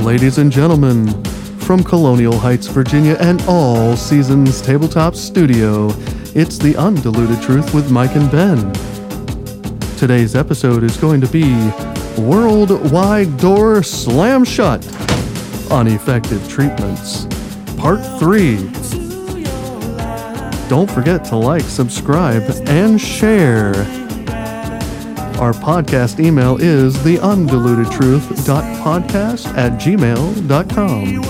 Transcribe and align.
Ladies 0.00 0.38
and 0.38 0.50
gentlemen, 0.50 1.06
from 1.60 1.84
Colonial 1.84 2.36
Heights, 2.36 2.66
Virginia, 2.66 3.16
and 3.20 3.40
All 3.46 3.94
Seasons 3.96 4.60
Tabletop 4.60 5.14
Studio, 5.14 5.90
it's 6.34 6.58
the 6.58 6.74
Undiluted 6.76 7.40
Truth 7.40 7.72
with 7.72 7.90
Mike 7.90 8.16
and 8.16 8.28
Ben. 8.30 8.72
Today's 9.96 10.34
episode 10.34 10.82
is 10.82 10.96
going 10.96 11.20
to 11.20 11.28
be 11.28 11.44
Worldwide 12.18 13.36
Door 13.36 13.84
Slam 13.84 14.44
Shut 14.44 14.84
on 15.70 15.86
Effective 15.86 16.48
Treatments, 16.48 17.26
Part 17.76 18.00
3. 18.18 18.56
Don't 20.68 20.90
forget 20.90 21.24
to 21.26 21.36
like, 21.36 21.62
subscribe, 21.62 22.42
and 22.66 23.00
share. 23.00 24.01
Our 25.42 25.52
podcast 25.52 26.24
email 26.24 26.56
is 26.60 26.96
theundilutedtruth.podcast 26.98 29.46
at 29.56 29.72
gmail.com. 29.72 31.24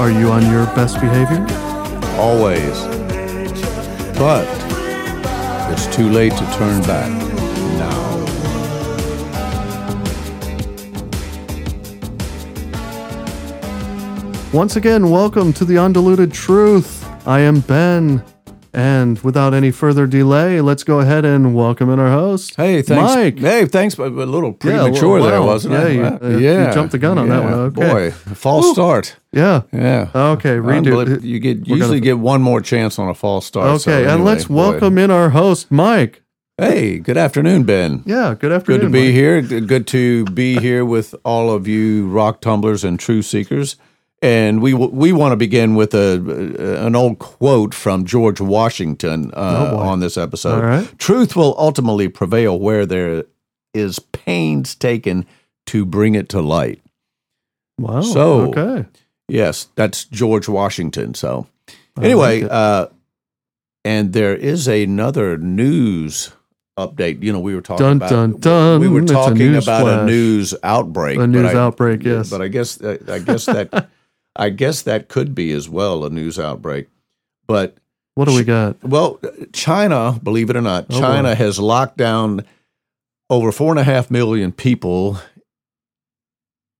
Are 0.00 0.10
you 0.10 0.32
on 0.32 0.42
your 0.50 0.66
best 0.74 1.00
behavior? 1.00 1.46
Always. 2.18 2.80
But 4.18 4.48
it's 5.70 5.86
too 5.94 6.08
late 6.08 6.32
to 6.32 6.44
turn 6.58 6.82
back 6.82 7.08
now. 7.78 8.16
Once 14.52 14.74
again, 14.74 15.08
welcome 15.08 15.52
to 15.52 15.64
the 15.64 15.78
Undiluted 15.78 16.32
Truth. 16.32 16.97
I 17.28 17.40
am 17.40 17.60
Ben. 17.60 18.22
And 18.74 19.18
without 19.20 19.54
any 19.54 19.70
further 19.70 20.06
delay, 20.06 20.60
let's 20.60 20.84
go 20.84 21.00
ahead 21.00 21.24
and 21.24 21.54
welcome 21.54 21.88
in 21.90 21.98
our 21.98 22.10
host. 22.10 22.54
Hey, 22.56 22.82
thanks. 22.82 23.14
Mike. 23.14 23.38
Hey, 23.38 23.64
thanks. 23.64 23.94
But 23.94 24.12
a 24.12 24.26
little 24.26 24.50
Yeah, 24.50 24.82
premature 24.82 25.18
well, 25.20 25.26
there, 25.30 25.42
wasn't 25.42 25.74
Yeah, 25.74 25.84
it? 25.86 25.94
you- 25.94 26.04
Uh, 26.04 26.18
uh, 26.22 26.28
you 26.38 26.72
jumped 26.74 26.92
the 26.92 26.98
gun 26.98 27.16
on 27.18 27.28
that 27.30 27.42
one. 27.44 27.52
Okay. 27.54 27.80
Boy, 27.92 28.10
false 28.10 28.70
start. 28.72 29.16
Yeah. 29.32 29.62
Yeah. 29.72 30.08
Okay, 30.14 30.56
redo. 30.56 31.22
You 31.22 31.38
get 31.40 31.66
We're 31.66 31.76
usually 31.76 31.98
gonna- 32.00 32.00
get 32.00 32.18
one 32.18 32.40
more 32.42 32.60
chance 32.60 32.98
on 32.98 33.08
a 33.08 33.14
false 33.14 33.46
start. 33.46 33.80
so 33.80 33.90
Okay, 33.90 34.06
and 34.08 34.24
let's 34.24 34.44
boy. 34.44 34.54
welcome 34.54 34.98
in 34.98 35.10
our 35.10 35.30
host, 35.30 35.66
Mike. 35.70 36.22
Hey, 36.58 36.98
good 36.98 37.16
afternoon, 37.16 37.62
Ben. 37.64 38.02
Yeah, 38.04 38.34
good 38.38 38.52
afternoon. 38.52 38.80
Good 38.80 38.86
to 38.88 38.92
be 38.92 39.04
Mike. 39.06 39.14
here. 39.14 39.40
Good 39.42 39.86
to 39.88 40.24
be 40.26 40.56
here 40.58 40.84
with 40.84 41.14
all 41.24 41.50
of 41.50 41.66
you 41.66 42.06
rock 42.06 42.40
tumblers 42.42 42.84
and 42.84 42.98
true 42.98 43.22
seekers. 43.22 43.76
And 44.20 44.60
we 44.60 44.74
we 44.74 45.12
want 45.12 45.30
to 45.32 45.36
begin 45.36 45.76
with 45.76 45.94
a 45.94 46.84
an 46.84 46.96
old 46.96 47.20
quote 47.20 47.72
from 47.72 48.04
George 48.04 48.40
Washington 48.40 49.30
uh, 49.32 49.70
Oh, 49.72 49.76
on 49.78 50.00
this 50.00 50.16
episode. 50.16 50.60
Right. 50.64 50.98
Truth 50.98 51.36
will 51.36 51.54
ultimately 51.56 52.08
prevail 52.08 52.58
where 52.58 52.84
there 52.84 53.24
is 53.74 54.00
pains 54.00 54.74
taken 54.74 55.24
to 55.66 55.84
bring 55.84 56.16
it 56.16 56.28
to 56.30 56.40
light. 56.40 56.80
Wow. 57.78 58.00
So- 58.00 58.48
okay. 58.52 58.88
Yes, 59.28 59.68
that's 59.76 60.04
George 60.06 60.48
Washington. 60.48 61.12
So 61.14 61.46
anyway, 62.00 62.42
like 62.42 62.50
uh, 62.50 62.86
and 63.84 64.12
there 64.14 64.34
is 64.34 64.66
another 64.66 65.36
news 65.38 66.32
update. 66.78 67.22
You 67.22 67.32
know, 67.34 67.38
we 67.40 67.54
were 67.54 67.60
talking 67.60 67.84
Dun, 67.86 67.96
about 67.98 68.10
dun, 68.10 68.40
dun. 68.40 68.80
we 68.80 68.88
were 68.88 69.04
talking 69.04 69.36
news 69.36 69.64
about 69.64 69.82
flash. 69.82 70.00
a 70.00 70.06
news 70.06 70.54
outbreak. 70.64 71.18
A 71.20 71.26
news 71.26 71.54
I- 71.54 71.58
outbreak, 71.58 72.02
yes. 72.02 72.30
But 72.30 72.40
I 72.42 72.48
guess 72.48 72.82
I 72.82 73.18
guess 73.18 73.44
that 73.46 73.90
I 74.38 74.50
guess 74.50 74.82
that 74.82 75.08
could 75.08 75.34
be 75.34 75.52
as 75.52 75.68
well 75.68 76.04
a 76.04 76.10
news 76.10 76.38
outbreak. 76.38 76.86
But 77.46 77.76
what 78.14 78.26
do 78.28 78.34
we 78.34 78.44
got? 78.44 78.82
well, 78.84 79.20
China, 79.52 80.18
believe 80.22 80.48
it 80.50 80.56
or 80.56 80.60
not, 80.62 80.86
Oh, 80.90 81.00
China 81.00 81.30
boy. 81.30 81.34
has 81.34 81.58
locked 81.58 81.96
down 81.96 82.44
over 83.30 83.52
four 83.52 83.70
and 83.72 83.78
a 83.78 83.84
half 83.84 84.10
million 84.10 84.52
people 84.52 85.18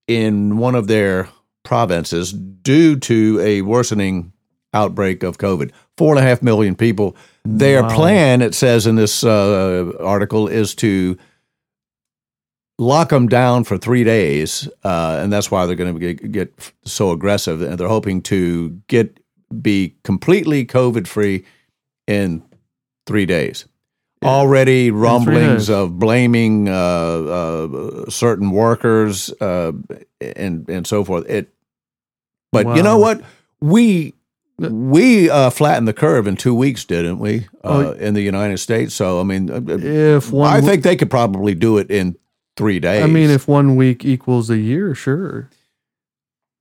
in 0.06 0.56
one 0.58 0.74
of 0.74 0.86
their 0.86 1.28
provinces 1.64 2.32
due 2.32 2.96
to 2.96 3.40
a 3.40 3.62
worsening 3.62 4.32
outbreak 4.72 5.22
of 5.22 5.38
COVID. 5.38 5.70
Four 5.96 6.16
and 6.16 6.24
a 6.24 6.28
half 6.28 6.42
million 6.42 6.74
people. 6.74 7.16
Their 7.44 7.82
Wow. 7.82 7.94
plan, 7.94 8.42
it 8.42 8.54
says 8.54 8.86
in 8.86 8.96
this 8.96 9.24
uh, 9.24 9.92
article, 10.00 10.48
is 10.48 10.74
to 10.76 11.16
lock 12.78 13.08
them 13.10 13.28
down 13.28 13.64
for 13.64 13.76
three 13.76 14.04
days, 14.04 14.68
uh, 14.84 15.18
and 15.22 15.32
that's 15.32 15.50
why 15.50 15.66
they're 15.66 15.76
going 15.76 15.98
to 15.98 16.14
get, 16.14 16.32
get 16.32 16.72
so 16.84 17.10
aggressive. 17.10 17.60
And 17.60 17.78
they're 17.78 17.88
hoping 17.88 18.22
to 18.22 18.70
get 18.88 19.18
be 19.62 19.96
completely 20.04 20.64
COVID 20.64 21.06
free 21.06 21.44
in 22.06 22.42
three 23.06 23.26
days. 23.26 23.66
Yeah. 24.22 24.28
Already 24.30 24.90
rumblings 24.90 25.70
of 25.70 25.98
blaming 25.98 26.68
uh, 26.68 26.72
uh, 26.74 28.10
certain 28.10 28.50
workers 28.50 29.30
uh, 29.40 29.72
and 30.20 30.68
and 30.68 30.86
so 30.86 31.04
forth. 31.04 31.28
It, 31.28 31.52
but 32.52 32.76
you 32.76 32.82
know 32.82 32.98
what? 32.98 33.22
We 33.60 34.14
we 34.58 35.30
uh, 35.30 35.50
flattened 35.50 35.86
the 35.86 35.92
curve 35.92 36.26
in 36.26 36.36
two 36.36 36.54
weeks, 36.54 36.84
didn't 36.84 37.20
we? 37.20 37.46
Uh, 37.62 37.68
Oh. 37.68 37.92
in 37.92 38.14
the 38.14 38.22
United 38.22 38.58
States. 38.58 38.92
So 38.94 39.20
I 39.20 39.22
mean, 39.22 39.50
uh, 39.50 39.60
If 39.68 40.32
one, 40.32 40.52
I 40.52 40.60
think 40.62 40.82
they 40.82 40.96
could 40.96 41.10
probably 41.10 41.54
do 41.54 41.78
it 41.78 41.88
in 41.90 42.16
three 42.58 42.80
days. 42.80 43.02
I 43.02 43.06
mean, 43.06 43.30
if 43.30 43.48
one 43.48 43.76
week 43.76 44.04
equals 44.04 44.50
a 44.50 44.58
year, 44.58 44.94
sure. 44.94 45.48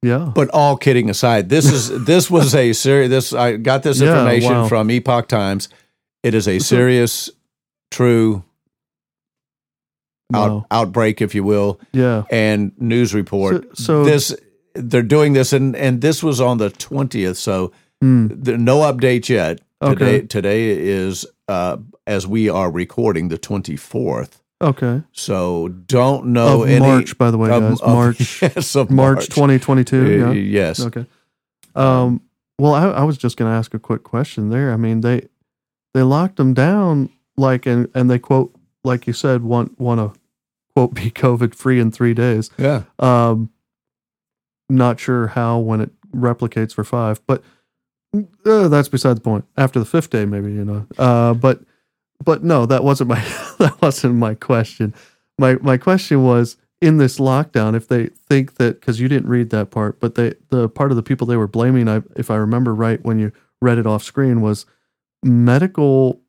Yeah. 0.03 0.31
But 0.34 0.50
all 0.52 0.78
kidding 0.78 1.09
aside, 1.09 1.50
this 1.50 1.66
is 1.66 2.06
this 2.06 2.30
was 2.31 2.53
a 2.56 2.72
serious. 2.74 3.09
This 3.09 3.34
I 3.34 3.58
got 3.58 3.84
this 3.84 4.00
Yeah, 4.00 4.09
information 4.12 4.52
wow. 4.53 4.68
from 4.68 4.90
Epoch 4.91 5.28
Times. 5.28 5.68
It 6.24 6.34
is 6.34 6.47
a 6.47 6.59
serious, 6.59 7.30
true 7.91 8.44
out, 10.34 10.50
Wow. 10.52 10.66
outbreak, 10.72 11.22
if 11.22 11.34
you 11.34 11.44
will, 11.44 11.80
Yeah. 11.94 12.24
and 12.29 12.72
news 12.79 13.14
report. 13.14 13.78
So- 13.78 13.84
so- 13.84 14.06
this 14.06 14.35
they're 14.75 15.02
doing 15.02 15.34
this, 15.34 15.53
and 15.53 15.75
and 15.75 16.02
this 16.02 16.22
was 16.22 16.40
on 16.40 16.59
the 16.59 16.69
twentieth. 16.69 17.38
So 17.38 17.72
Hmm. 18.02 18.28
there, 18.31 18.58
no 18.58 18.79
update 18.81 19.28
yet. 19.29 19.62
Today 19.84 20.22
today 20.22 20.69
is 20.69 21.25
uh, 21.47 21.78
as 22.06 22.28
we 22.28 22.50
are 22.50 22.69
recording 22.72 23.29
the 23.29 23.38
twenty 23.40 23.75
fourth. 23.75 24.41
Okay. 24.62 25.03
So 25.12 25.68
don't 25.68 26.28
know 26.28 26.63
of 26.63 26.69
any 26.69 26.79
March, 26.79 27.18
by 27.18 27.29
the 27.31 27.38
way, 27.38 27.51
of- 27.51 27.62
guys. 27.62 27.81
of- 27.81 27.90
March. 27.90 28.41
yes, 28.41 28.75
of 28.75 28.90
March 28.90 29.28
2022. 29.28 29.97
Uh, 29.97 30.31
Yeah. 30.31 30.31
Yes. 30.34 30.79
Okay. 30.79 31.06
Um, 31.75 32.22
well, 32.57 32.73
I, 32.73 32.85
I 32.88 33.03
was 33.03 33.17
just 33.19 33.38
going 33.38 33.51
to 33.51 33.56
ask 33.56 33.73
a 33.75 33.79
quick 33.79 34.03
question 34.03 34.50
there. 34.50 34.72
I 34.73 34.78
mean, 34.78 35.01
they 35.01 35.28
they 35.94 36.01
locked 36.01 36.38
them 36.38 36.53
down 36.56 37.09
like 37.38 37.67
and 37.67 37.88
and 37.94 38.09
they 38.09 38.17
quote 38.17 38.56
like 38.84 39.06
you 39.06 39.13
said 39.13 39.44
want 39.44 39.79
want 39.79 40.00
to 40.00 40.19
quote 40.73 40.94
be 40.96 41.12
COVID 41.12 41.53
free 41.53 41.79
in 41.79 41.91
three 41.91 42.16
days. 42.16 42.50
Yeah. 42.57 42.84
Um, 42.97 43.51
not 44.69 45.00
sure 45.00 45.28
how 45.28 45.59
when 45.59 45.81
it 45.81 45.91
replicates 46.16 46.73
for 46.73 46.84
five, 46.84 47.22
but 47.28 47.44
uh, 48.46 48.67
that's 48.69 48.90
beside 48.90 49.17
the 49.17 49.22
point. 49.22 49.46
After 49.56 49.78
the 49.79 49.85
fifth 49.85 50.09
day, 50.09 50.25
maybe 50.25 50.51
you 50.51 50.66
know. 50.66 50.88
Uh, 50.97 51.34
but 51.35 51.62
but 52.23 52.44
no, 52.44 52.66
that 52.66 52.83
wasn't 52.83 53.09
my 53.09 53.19
that 53.59 53.78
wasn't 53.81 54.16
my 54.16 54.35
question. 54.35 54.94
My 55.38 55.55
my 55.55 55.78
question 55.78 56.23
was 56.23 56.57
in 56.81 56.97
this 56.97 57.17
lockdown 57.17 57.75
if 57.75 57.88
they 57.88 58.07
think 58.07 58.55
that 58.55 58.79
because 58.79 59.00
you 59.00 59.07
didn't 59.07 59.29
read 59.29 59.50
that 59.50 59.72
part, 59.72 60.00
but 60.00 60.16
they 60.16 60.33
the 60.50 60.69
part 60.69 60.91
of 60.91 60.97
the 60.97 61.03
people 61.03 61.28
they 61.28 61.38
were 61.38 61.47
blaming, 61.47 61.88
I, 61.88 62.01
if 62.16 62.29
I 62.29 62.35
remember 62.35 62.73
right, 62.73 63.03
when 63.03 63.19
you 63.19 63.31
read 63.61 63.78
it 63.78 63.88
off 63.88 64.03
screen, 64.03 64.41
was 64.41 64.66
medical 65.23 66.22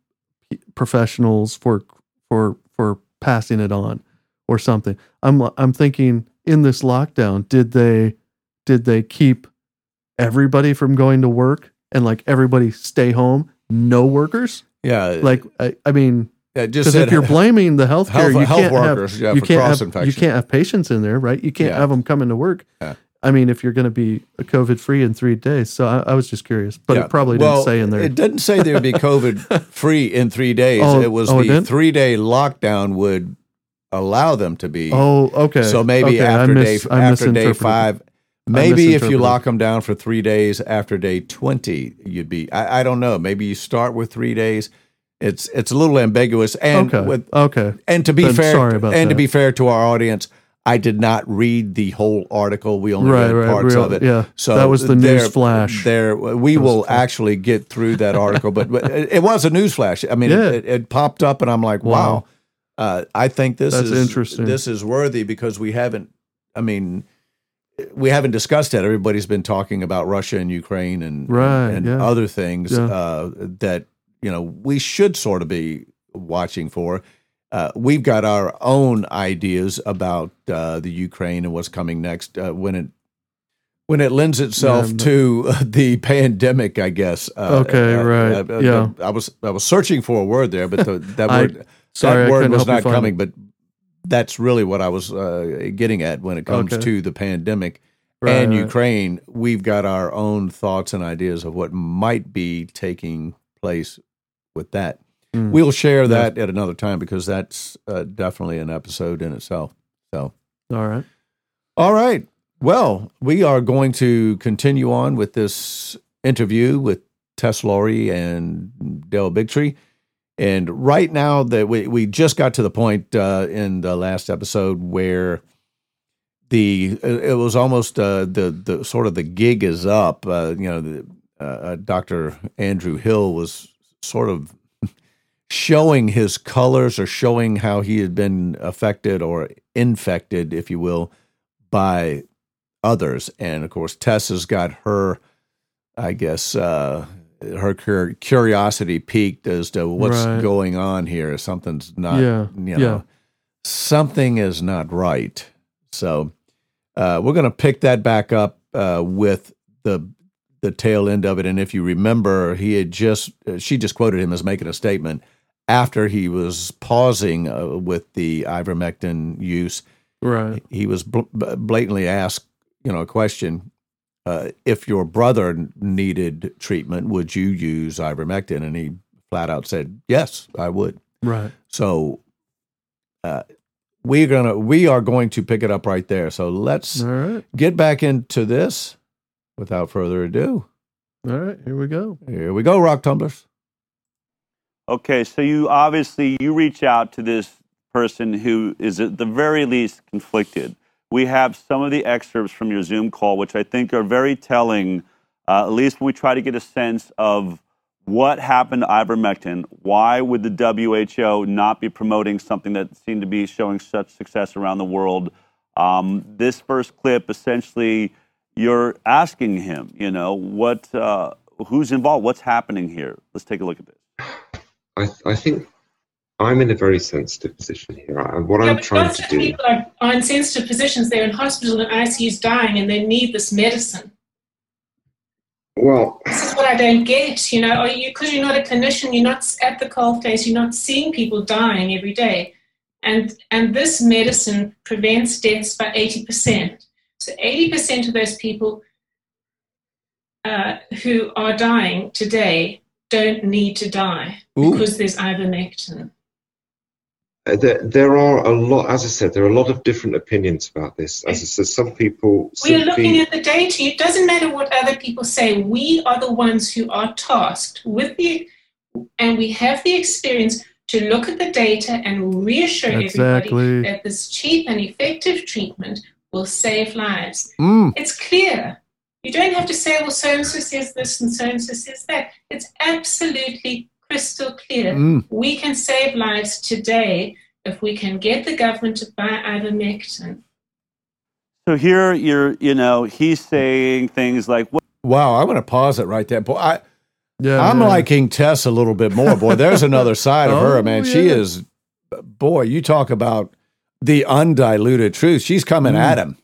professionals 0.74 1.56
for 1.56 1.82
for 2.28 2.56
for 2.76 2.98
passing 3.20 3.60
it 3.60 3.72
on 3.72 4.02
or 4.46 4.58
something. 4.58 4.96
I'm 5.22 5.42
I'm 5.56 5.72
thinking 5.72 6.26
in 6.44 6.62
this 6.62 6.82
lockdown, 6.82 7.48
did 7.48 7.72
they 7.72 8.14
did 8.64 8.84
they 8.84 9.02
keep 9.02 9.46
everybody 10.18 10.72
from 10.72 10.94
going 10.94 11.22
to 11.22 11.28
work 11.28 11.72
and 11.92 12.04
like 12.04 12.22
everybody 12.26 12.70
stay 12.70 13.12
home, 13.12 13.50
no 13.70 14.04
workers? 14.06 14.64
Yeah. 14.82 15.18
Like 15.22 15.42
I, 15.58 15.76
I 15.84 15.92
mean, 15.92 16.30
because 16.54 16.94
if 16.94 17.10
you're 17.12 17.22
blaming 17.26 17.76
the 17.76 17.86
healthcare, 17.86 18.10
health, 18.10 18.32
you 18.32 18.38
health 18.40 18.60
can't 18.60 18.72
workers, 18.72 19.12
have 19.12 19.20
yeah, 19.20 19.32
you 19.34 19.40
can't 19.40 19.62
have, 19.62 19.80
infection. 19.80 20.06
you 20.06 20.12
can't 20.12 20.34
have 20.34 20.48
patients 20.48 20.90
in 20.90 21.02
there, 21.02 21.18
right? 21.18 21.42
You 21.42 21.52
can't 21.52 21.70
Yeah. 21.70 21.78
have 21.78 21.90
them 21.90 22.02
coming 22.02 22.28
to 22.30 22.36
work. 22.36 22.64
Yeah. 22.80 22.94
I 23.20 23.32
mean, 23.32 23.48
if 23.48 23.64
you're 23.64 23.72
going 23.72 23.84
to 23.84 23.90
be 23.90 24.22
COVID 24.40 24.78
free 24.78 25.02
in 25.02 25.12
three 25.12 25.34
days, 25.34 25.70
so 25.70 25.86
I, 25.86 26.12
I 26.12 26.14
was 26.14 26.30
just 26.30 26.44
curious, 26.44 26.78
but 26.78 26.96
it 26.96 27.10
probably 27.10 27.36
well, 27.36 27.56
didn't 27.56 27.64
say 27.64 27.80
in 27.80 27.90
there. 27.90 28.00
It 28.00 28.14
didn't 28.14 28.38
say 28.38 28.62
they 28.62 28.72
would 28.72 28.82
be 28.82 28.92
COVID 28.92 29.64
free 29.64 30.06
in 30.06 30.30
three 30.30 30.54
days. 30.54 30.82
Oh, 30.84 31.00
it 31.00 31.10
was 31.10 31.28
oh, 31.28 31.42
the 31.42 31.60
three 31.62 31.90
day 31.90 32.16
lockdown 32.16 32.94
would 32.94 33.34
allow 33.90 34.36
them 34.36 34.56
to 34.58 34.68
be. 34.68 34.90
oh, 34.92 35.30
okay. 35.30 35.64
so 35.64 35.82
maybe 35.82 36.10
Okay, 36.10 36.20
after 36.20 36.54
mis- 36.54 36.84
day 36.84 36.88
after 36.90 37.32
day 37.32 37.52
five. 37.52 38.02
Maybe 38.48 38.94
if 38.94 39.02
you 39.08 39.18
lock 39.18 39.44
them 39.44 39.58
down 39.58 39.80
for 39.82 39.94
three 39.94 40.22
days 40.22 40.60
after 40.62 40.98
day 40.98 41.20
twenty, 41.20 41.94
you'd 42.04 42.28
be. 42.28 42.50
I, 42.52 42.80
I 42.80 42.82
don't 42.82 43.00
know. 43.00 43.18
Maybe 43.18 43.44
you 43.46 43.54
start 43.54 43.94
with 43.94 44.12
three 44.12 44.34
days. 44.34 44.70
It's 45.20 45.48
it's 45.48 45.70
a 45.70 45.76
little 45.76 45.98
ambiguous. 45.98 46.54
And 46.56 46.92
Okay. 46.94 47.06
with 47.06 47.28
okay. 47.34 47.74
and 47.86 48.04
to 48.06 48.12
be 48.12 48.24
Then 48.24 48.34
fair, 48.34 48.52
sorry 48.54 48.76
about 48.76 48.94
and 48.94 49.10
to 49.10 49.16
be 49.16 49.26
fair 49.26 49.50
to 49.52 49.66
our 49.66 49.84
audience, 49.86 50.28
I 50.64 50.78
did 50.78 51.00
not 51.00 51.24
read 51.28 51.74
the 51.74 51.90
whole 51.90 52.26
article. 52.30 52.80
We 52.80 52.94
only 52.94 53.10
Right, 53.10 53.26
read 53.32 53.32
right, 53.32 53.48
parts 53.50 53.74
real- 53.74 53.84
of 53.84 53.92
it. 53.92 54.02
yeah. 54.02 54.26
So 54.36 54.54
That 54.56 54.66
was 54.66 54.86
the 54.86 54.94
news 54.94 55.26
flash. 55.28 55.82
There, 55.82 56.14
we 56.16 56.56
will 56.56 56.84
flash. 56.84 56.98
actually 57.00 57.36
get 57.36 57.68
through 57.68 57.96
that 57.96 58.14
article, 58.14 58.50
but, 58.52 58.70
but 58.70 58.84
it, 58.90 59.12
it 59.14 59.22
was 59.22 59.44
a 59.44 59.50
news 59.50 59.74
flash. 59.74 60.04
I 60.08 60.14
mean, 60.14 60.30
Yeah. 60.30 60.50
it, 60.50 60.54
it, 60.54 60.66
it 60.66 60.88
popped 60.88 61.22
up, 61.22 61.42
and 61.42 61.50
I'm 61.50 61.62
like, 61.62 61.82
wow. 61.82 62.14
Wow. 62.14 62.24
Uh, 62.76 63.04
I 63.12 63.26
think 63.26 63.56
this 63.56 63.74
That's 63.74 63.88
is 63.90 63.98
interesting. 64.08 64.44
This 64.44 64.68
is 64.68 64.84
worthy 64.84 65.24
because 65.24 65.58
we 65.58 65.72
haven't. 65.72 66.10
I 66.54 66.60
mean, 66.60 67.02
we 67.94 68.10
haven't 68.10 68.32
discussed 68.32 68.74
it. 68.74 68.84
Everybody's 68.84 69.26
been 69.26 69.42
talking 69.42 69.82
about 69.82 70.06
Russia 70.06 70.38
and 70.38 70.50
Ukraine 70.50 71.02
and 71.02 71.28
Right, 71.30 71.70
and 71.70 71.86
yeah. 71.86 72.02
other 72.04 72.26
things 72.26 72.72
Yeah. 72.72 72.86
uh, 72.86 73.30
that 73.60 73.86
you 74.22 74.30
know 74.30 74.42
we 74.42 74.78
should 74.78 75.16
sort 75.16 75.42
of 75.42 75.48
be 75.48 75.86
watching 76.12 76.68
for. 76.68 77.02
Uh, 77.50 77.70
we've 77.74 78.02
got 78.02 78.24
our 78.24 78.54
own 78.60 79.06
ideas 79.10 79.80
about 79.86 80.32
uh, 80.48 80.80
the 80.80 80.90
Ukraine 80.90 81.44
and 81.44 81.54
what's 81.54 81.68
coming 81.68 82.02
next 82.02 82.36
uh, 82.36 82.52
when 82.52 82.74
it 82.74 82.86
when 83.86 84.00
it 84.02 84.12
lends 84.12 84.38
itself 84.38 84.90
Yeah, 84.90 84.96
to 85.06 85.52
the 85.62 85.96
pandemic. 85.98 86.78
I 86.78 86.90
guess. 86.90 87.30
Uh, 87.36 87.64
Okay, 87.66 87.94
uh, 87.94 88.02
right, 88.02 88.50
uh, 88.50 88.58
yeah. 88.58 88.90
I 89.00 89.10
was 89.10 89.30
I 89.42 89.50
was 89.50 89.64
searching 89.64 90.02
for 90.02 90.20
a 90.20 90.24
word 90.24 90.50
there, 90.50 90.68
but 90.68 90.84
the, 90.84 90.98
that 91.16 91.30
I- 91.36 91.40
word 91.42 91.66
Sorry, 91.94 92.24
that 92.24 92.30
word 92.30 92.50
was 92.50 92.66
not 92.66 92.82
coming, 92.82 93.14
it. 93.14 93.18
but 93.18 93.30
that's 94.08 94.38
really 94.38 94.64
what 94.64 94.80
I 94.82 94.88
was 94.88 95.12
uh, 95.12 95.70
getting 95.76 96.02
at 96.02 96.20
when 96.22 96.38
it 96.38 96.46
comes 96.46 96.72
Okay. 96.72 96.82
to 96.82 97.02
the 97.02 97.12
pandemic 97.12 97.80
Right, 98.20 98.32
and 98.32 98.50
right. 98.52 98.58
Ukraine. 98.58 99.20
We've 99.28 99.62
got 99.62 99.84
our 99.84 100.12
own 100.12 100.50
thoughts 100.50 100.92
and 100.92 101.04
ideas 101.04 101.44
of 101.44 101.54
what 101.54 101.72
might 101.72 102.32
be 102.32 102.66
taking 102.66 103.36
place 103.62 104.00
with 104.56 104.72
that. 104.72 104.98
Mm. 105.34 105.50
We'll 105.52 105.70
share 105.70 106.08
that 106.08 106.36
at 106.36 106.48
another 106.48 106.74
time 106.74 106.98
because 106.98 107.26
that's 107.26 107.76
uh, 107.86 108.02
definitely 108.02 108.58
an 108.58 108.70
episode 108.70 109.22
in 109.22 109.32
itself. 109.32 109.72
So, 110.12 110.32
All 110.72 110.88
right. 110.88 111.04
all 111.76 111.92
right. 111.92 112.26
Well, 112.60 113.12
we 113.20 113.44
are 113.44 113.60
going 113.60 113.92
to 113.92 114.36
continue 114.38 114.90
on 114.92 115.14
with 115.14 115.34
this 115.34 115.96
interview 116.24 116.80
with 116.80 117.02
Tess 117.36 117.62
Lawrie 117.62 118.10
and 118.10 118.72
Del 119.08 119.30
Bigtree. 119.30 119.76
And 120.38 120.70
right 120.70 121.10
now 121.10 121.42
that 121.42 121.68
we, 121.68 121.88
we 121.88 122.06
just 122.06 122.36
got 122.36 122.54
to 122.54 122.62
the 122.62 122.70
point 122.70 123.14
uh, 123.14 123.48
in 123.50 123.80
the 123.80 123.96
last 123.96 124.30
episode 124.30 124.80
where 124.80 125.42
the 126.50 126.98
it 127.02 127.36
was 127.36 127.56
almost 127.56 127.98
uh, 127.98 128.24
the 128.24 128.50
the 128.50 128.84
sort 128.84 129.06
of 129.06 129.14
the 129.14 129.22
gig 129.22 129.62
is 129.62 129.84
up. 129.84 130.26
Uh, 130.26 130.54
you 130.56 130.68
know, 130.68 130.80
the, 130.80 131.06
uh, 131.40 131.76
Dr. 131.76 132.38
Andrew 132.56 132.96
Hill 132.96 133.34
was 133.34 133.68
sort 134.02 134.28
of 134.28 134.54
showing 135.50 136.08
his 136.08 136.38
colors 136.38 136.98
or 136.98 137.06
showing 137.06 137.56
how 137.56 137.80
he 137.80 138.00
had 138.00 138.14
been 138.14 138.56
affected 138.60 139.22
or 139.22 139.50
infected, 139.74 140.52
if 140.52 140.70
you 140.70 140.78
will, 140.78 141.10
by 141.70 142.24
others. 142.82 143.30
And 143.38 143.64
of 143.64 143.70
course, 143.70 143.96
Tessa's 143.96 144.46
got 144.46 144.72
her, 144.84 145.18
I 145.96 146.12
guess, 146.12 146.54
uh, 146.54 147.06
her 147.42 147.74
curiosity 148.14 148.98
peaked 148.98 149.46
as 149.46 149.70
to 149.72 149.88
what's 149.88 150.24
Right. 150.24 150.42
going 150.42 150.76
on 150.76 151.06
here. 151.06 151.36
Something's 151.38 151.92
not, 151.96 152.20
Yeah, 152.20 152.46
you 152.56 152.64
yeah. 152.72 152.76
know, 152.76 153.04
something 153.64 154.38
is 154.38 154.62
not 154.62 154.92
right. 154.92 155.46
So 155.92 156.32
uh, 156.96 157.20
we're 157.22 157.32
going 157.32 157.44
to 157.44 157.50
pick 157.50 157.80
that 157.82 158.02
back 158.02 158.32
up 158.32 158.58
uh, 158.74 159.02
with 159.04 159.52
the 159.84 160.08
the 160.60 160.70
tail 160.72 161.08
end 161.08 161.24
of 161.24 161.38
it. 161.38 161.46
And 161.46 161.60
if 161.60 161.72
you 161.72 161.84
remember, 161.84 162.56
he 162.56 162.74
had 162.74 162.90
just 162.90 163.30
uh, 163.46 163.58
she 163.58 163.78
just 163.78 163.94
quoted 163.94 164.18
him 164.20 164.32
as 164.32 164.42
making 164.42 164.66
a 164.66 164.72
statement 164.72 165.22
after 165.68 166.08
he 166.08 166.28
was 166.28 166.72
pausing 166.80 167.48
uh, 167.48 167.66
with 167.76 168.12
the 168.14 168.42
ivermectin 168.48 169.40
use. 169.40 169.82
Right. 170.20 170.62
He 170.70 170.86
was 170.86 171.04
bl- 171.04 171.20
blatantly 171.32 172.08
asked, 172.08 172.46
you 172.82 172.90
know, 172.92 172.98
a 173.02 173.06
question: 173.06 173.70
uh, 174.28 174.50
If 174.64 174.86
your 174.86 175.04
brother 175.04 175.68
needed 175.80 176.54
treatment, 176.58 177.08
would 177.08 177.34
you 177.34 177.48
use 177.48 177.98
ivermectin? 177.98 178.62
And 178.62 178.76
he 178.76 178.92
flat 179.30 179.50
out 179.50 179.66
said, 179.66 180.00
"Yes, 180.08 180.48
I 180.58 180.68
would." 180.68 181.00
Right. 181.22 181.52
So 181.68 182.20
uh, 183.24 183.42
we're 184.04 184.26
gonna 184.26 184.58
we 184.58 184.86
are 184.86 185.00
going 185.00 185.30
to 185.30 185.42
pick 185.42 185.62
it 185.62 185.70
up 185.70 185.86
right 185.86 186.06
there. 186.08 186.30
So 186.30 186.48
let's 186.48 187.02
All 187.02 187.08
right. 187.08 187.44
get 187.56 187.76
back 187.76 188.02
into 188.02 188.44
this 188.44 188.96
without 189.56 189.90
further 189.90 190.24
ado. 190.24 190.66
All 191.28 191.38
right. 191.38 191.58
Here 191.64 191.76
we 191.76 191.86
go. 191.88 192.18
Here 192.28 192.52
we 192.52 192.62
go, 192.62 192.78
rock 192.78 193.02
tumblers. 193.02 193.46
Okay, 194.88 195.24
so 195.24 195.42
you 195.42 195.68
obviously 195.68 196.36
you 196.40 196.54
reach 196.54 196.82
out 196.82 197.12
to 197.12 197.22
this 197.22 197.56
person 197.92 198.32
who 198.32 198.74
is 198.78 199.00
at 199.00 199.18
the 199.18 199.26
very 199.26 199.66
least 199.66 200.00
conflicted. 200.06 200.76
We 201.10 201.26
have 201.26 201.56
some 201.56 201.82
of 201.82 201.90
the 201.90 202.04
excerpts 202.04 202.52
from 202.52 202.70
your 202.70 202.82
Zoom 202.82 203.10
call, 203.10 203.38
which 203.38 203.54
I 203.54 203.62
think 203.62 203.92
are 203.94 204.02
very 204.02 204.36
telling. 204.36 205.02
Uh, 205.46 205.64
at 205.64 205.72
least 205.72 206.00
when 206.00 206.06
we 206.06 206.12
try 206.12 206.34
to 206.34 206.42
get 206.42 206.54
a 206.54 206.60
sense 206.60 207.10
of 207.16 207.62
what 208.08 208.38
happened 208.38 208.82
to 208.82 208.88
ivermectin. 208.88 209.64
Why 209.82 210.20
would 210.20 210.42
the 210.42 210.50
WHO 210.50 211.46
not 211.46 211.80
be 211.80 211.88
promoting 211.88 212.38
something 212.38 212.72
that 212.72 212.96
seemed 212.96 213.20
to 213.20 213.26
be 213.26 213.46
showing 213.46 213.78
such 213.78 214.10
success 214.10 214.56
around 214.56 214.78
the 214.78 214.84
world? 214.84 215.30
Um, 215.76 216.24
this 216.26 216.60
first 216.60 216.96
clip, 216.96 217.30
essentially, 217.30 218.14
you're 218.56 218.96
asking 219.06 219.58
him, 219.58 219.92
you 219.94 220.10
know, 220.10 220.34
what, 220.34 220.92
uh, 220.94 221.34
who's 221.66 221.92
involved, 221.92 222.24
what's 222.24 222.40
happening 222.40 222.88
here. 222.88 223.18
Let's 223.34 223.44
take 223.44 223.60
a 223.60 223.64
look 223.64 223.78
at 223.78 223.86
this. 223.86 223.98
I, 224.96 225.30
I 225.30 225.34
think 225.36 225.68
I'm 226.40 226.60
in 226.60 226.70
a 226.70 226.74
very 226.74 227.00
sensitive 227.00 227.56
position 227.56 227.96
here. 227.96 228.20
I, 228.20 228.38
what 228.38 228.62
Yeah, 228.62 228.70
I'm 228.70 228.76
but 228.76 228.84
trying 228.84 229.06
lots 229.06 229.16
to 229.18 229.24
of 229.24 229.30
do. 229.30 229.38
people 229.38 229.64
are, 229.66 229.86
are 230.00 230.12
in 230.14 230.22
sensitive 230.22 230.68
positions. 230.68 231.10
They're 231.10 231.24
in 231.24 231.30
hospital 231.32 231.80
and 231.80 231.90
ICUs 231.90 232.40
dying, 232.40 232.78
and 232.78 232.88
they 232.88 233.04
need 233.04 233.32
this 233.34 233.52
medicine. 233.52 234.12
Well, 235.76 236.20
This 236.26 236.42
is 236.50 236.54
what 236.56 236.66
I 236.66 236.76
don't 236.76 237.04
get. 237.04 237.52
You 237.52 237.60
know, 237.62 237.72
are 237.72 237.88
you 237.88 238.10
because 238.10 238.32
you're 238.32 238.44
not 238.44 238.56
a 238.56 238.62
clinician, 238.62 239.12
you're 239.14 239.22
not 239.22 239.44
at 239.62 239.78
the 239.78 239.88
cold 239.88 240.22
face, 240.22 240.46
you're 240.46 240.60
not 240.60 240.74
seeing 240.74 241.12
people 241.12 241.42
dying 241.42 241.94
every 241.96 242.12
day, 242.12 242.54
and 243.02 243.36
and 243.50 243.74
this 243.74 244.00
medicine 244.00 244.74
prevents 244.84 245.40
deaths 245.40 245.76
by 245.76 245.92
eighty 245.94 246.24
percent. 246.24 246.86
So 247.20 247.32
eighty 247.38 247.70
percent 247.70 248.08
of 248.08 248.14
those 248.14 248.36
people 248.36 248.82
uh, 250.44 250.78
who 251.02 251.30
are 251.36 251.56
dying 251.56 252.10
today 252.12 252.80
don't 253.10 253.44
need 253.44 253.76
to 253.76 253.88
die 253.88 254.42
Ooh. 254.58 254.72
because 254.72 254.98
there's 254.98 255.16
ivermectin. 255.16 256.10
Uh, 257.48 257.56
there, 257.56 257.80
there 257.82 258.16
are 258.16 258.44
a 258.44 258.50
lot, 258.50 258.90
as 258.90 259.04
I 259.04 259.08
said, 259.08 259.32
there 259.32 259.44
are 259.44 259.48
a 259.48 259.54
lot 259.54 259.70
of 259.70 259.82
different 259.82 260.16
opinions 260.16 260.70
about 260.74 260.96
this. 260.96 261.24
As 261.24 261.42
I 261.42 261.46
said, 261.46 261.66
some 261.66 261.92
people 261.92 262.52
We 262.64 262.74
are 262.74 262.84
looking 262.84 263.20
at 263.20 263.30
the 263.30 263.40
data. 263.40 263.82
It 263.82 263.98
doesn't 263.98 264.26
matter 264.26 264.52
what 264.52 264.72
other 264.72 264.96
people 264.96 265.24
say. 265.24 265.62
We 265.62 266.02
are 266.06 266.20
the 266.20 266.32
ones 266.32 266.72
who 266.72 266.90
are 266.90 267.14
tasked 267.14 267.82
with 267.84 268.16
the, 268.16 268.48
and 269.18 269.38
we 269.38 269.50
have 269.52 269.82
the 269.84 269.94
experience 269.94 270.64
to 270.88 271.08
look 271.10 271.28
at 271.28 271.38
the 271.38 271.50
data 271.50 271.92
and 271.92 272.44
reassure 272.44 272.90
everybody 272.90 273.82
that 273.82 274.02
this 274.04 274.28
cheap 274.28 274.68
and 274.68 274.80
effective 274.80 275.44
treatment 275.44 276.00
will 276.32 276.46
save 276.46 276.94
lives. 276.94 277.52
Mm. 277.60 277.92
It's 277.96 278.18
clear. 278.18 278.82
You 279.22 279.32
don't 279.32 279.54
have 279.54 279.66
to 279.66 279.74
say, 279.74 279.98
well, 280.00 280.10
so 280.10 280.28
and 280.28 280.46
so 280.46 280.60
says 280.60 280.94
this 280.94 281.20
and 281.20 281.32
so 281.32 281.44
and 281.44 281.62
so 281.62 281.74
says 281.74 282.04
that. 282.06 282.30
It's 282.50 282.72
absolutely 282.80 283.90
crystal 284.10 284.52
clear. 284.52 284.94
Mm. 284.94 285.24
We 285.30 285.56
can 285.56 285.74
save 285.74 286.14
lives 286.14 286.60
today 286.60 287.36
if 287.64 287.82
we 287.82 287.96
can 287.96 288.18
get 288.18 288.44
the 288.44 288.56
government 288.56 288.96
to 288.98 289.06
buy 289.16 289.28
ivermectin. 289.28 290.42
So 291.68 291.76
here 291.76 292.12
you're, 292.14 292.54
you 292.60 292.74
know, 292.74 293.04
he's 293.04 293.40
saying 293.44 294.08
things 294.08 294.48
like, 294.48 294.68
Wow, 295.04 295.36
I'm 295.36 295.44
going 295.46 295.56
to 295.56 295.62
pause 295.62 295.98
it 295.98 296.04
right 296.06 296.26
there. 296.26 296.40
Boy, 296.40 296.54
I, 296.54 296.80
Yeah. 297.40 297.60
I'm 297.60 297.80
yeah. 297.80 297.86
liking 297.88 298.28
Tess 298.28 298.64
a 298.66 298.70
little 298.70 298.94
bit 298.94 299.12
more. 299.12 299.36
Boy, 299.36 299.54
there's 299.54 299.82
another 299.82 300.14
side 300.14 300.50
of 300.50 300.58
her, 300.62 300.78
Oh, 300.78 300.82
man. 300.82 301.04
She 301.04 301.28
is, 301.28 301.64
boy, 302.22 302.62
you 302.62 302.80
talk 302.82 303.10
about 303.10 303.54
the 304.00 304.24
undiluted 304.24 305.12
truth. 305.14 305.42
She's 305.42 305.64
coming 305.64 305.94
Mm. 305.94 305.98
at 305.98 306.18
him. 306.18 306.38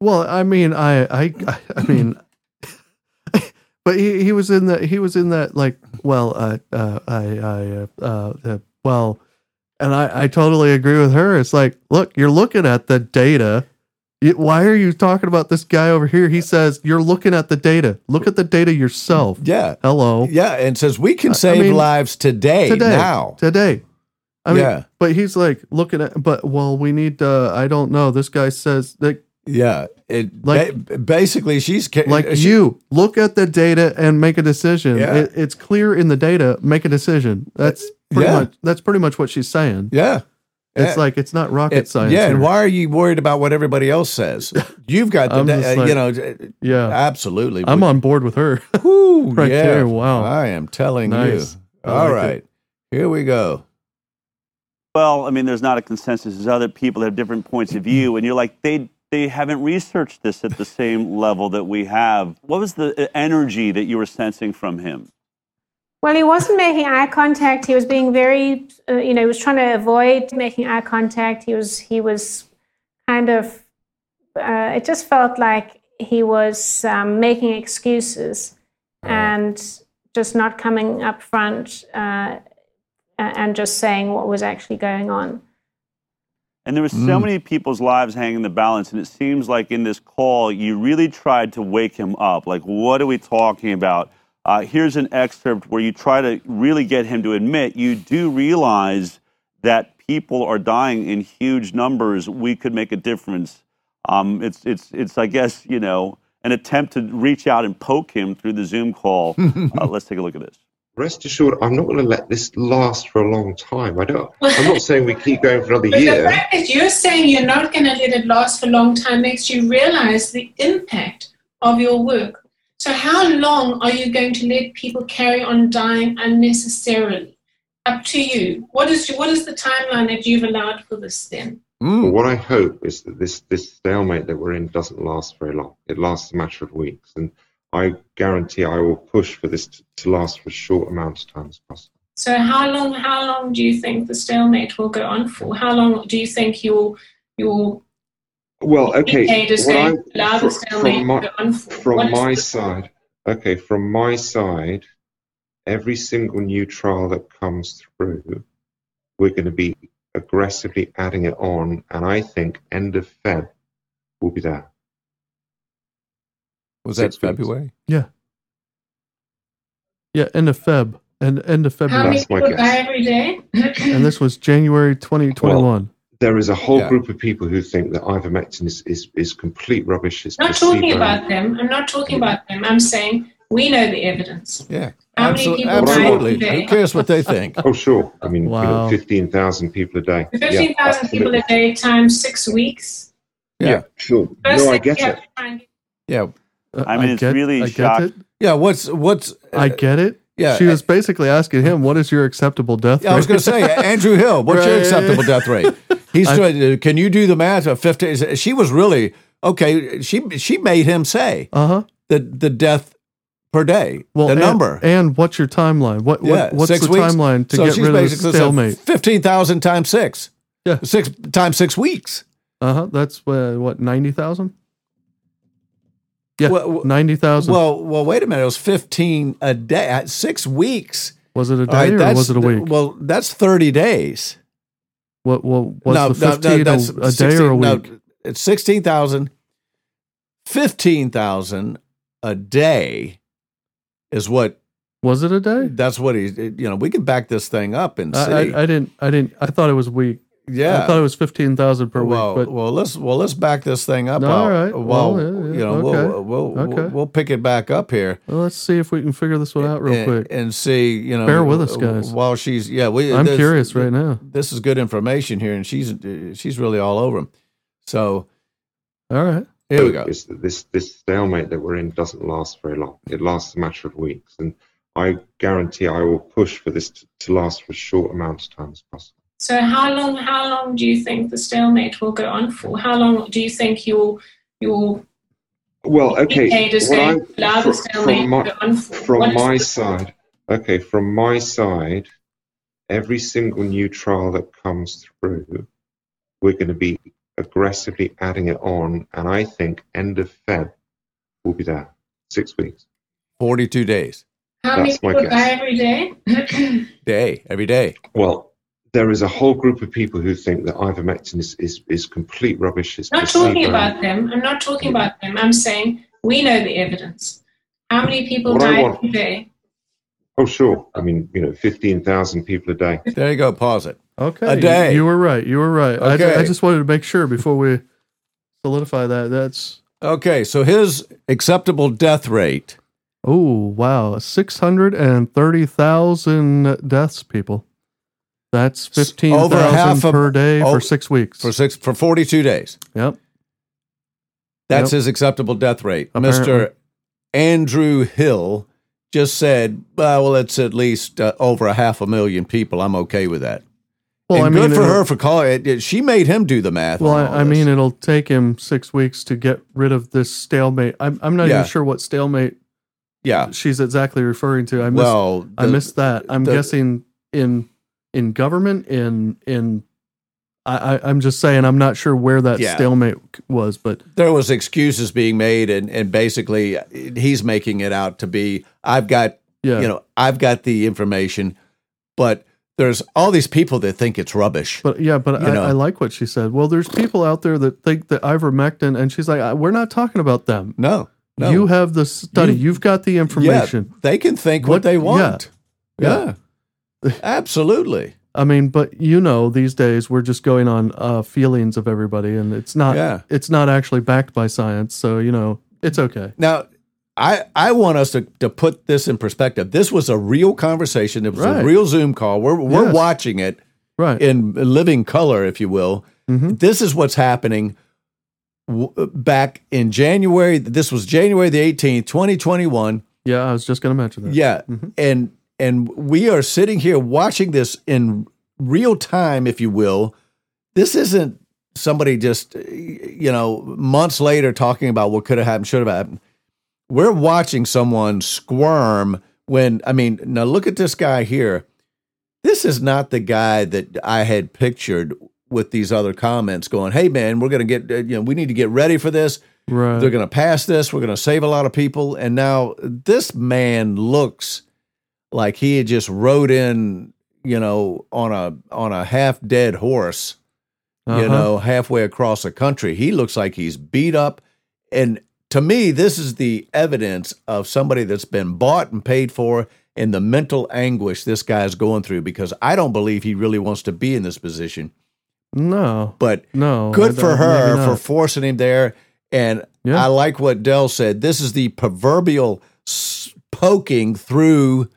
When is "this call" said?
89.84-90.50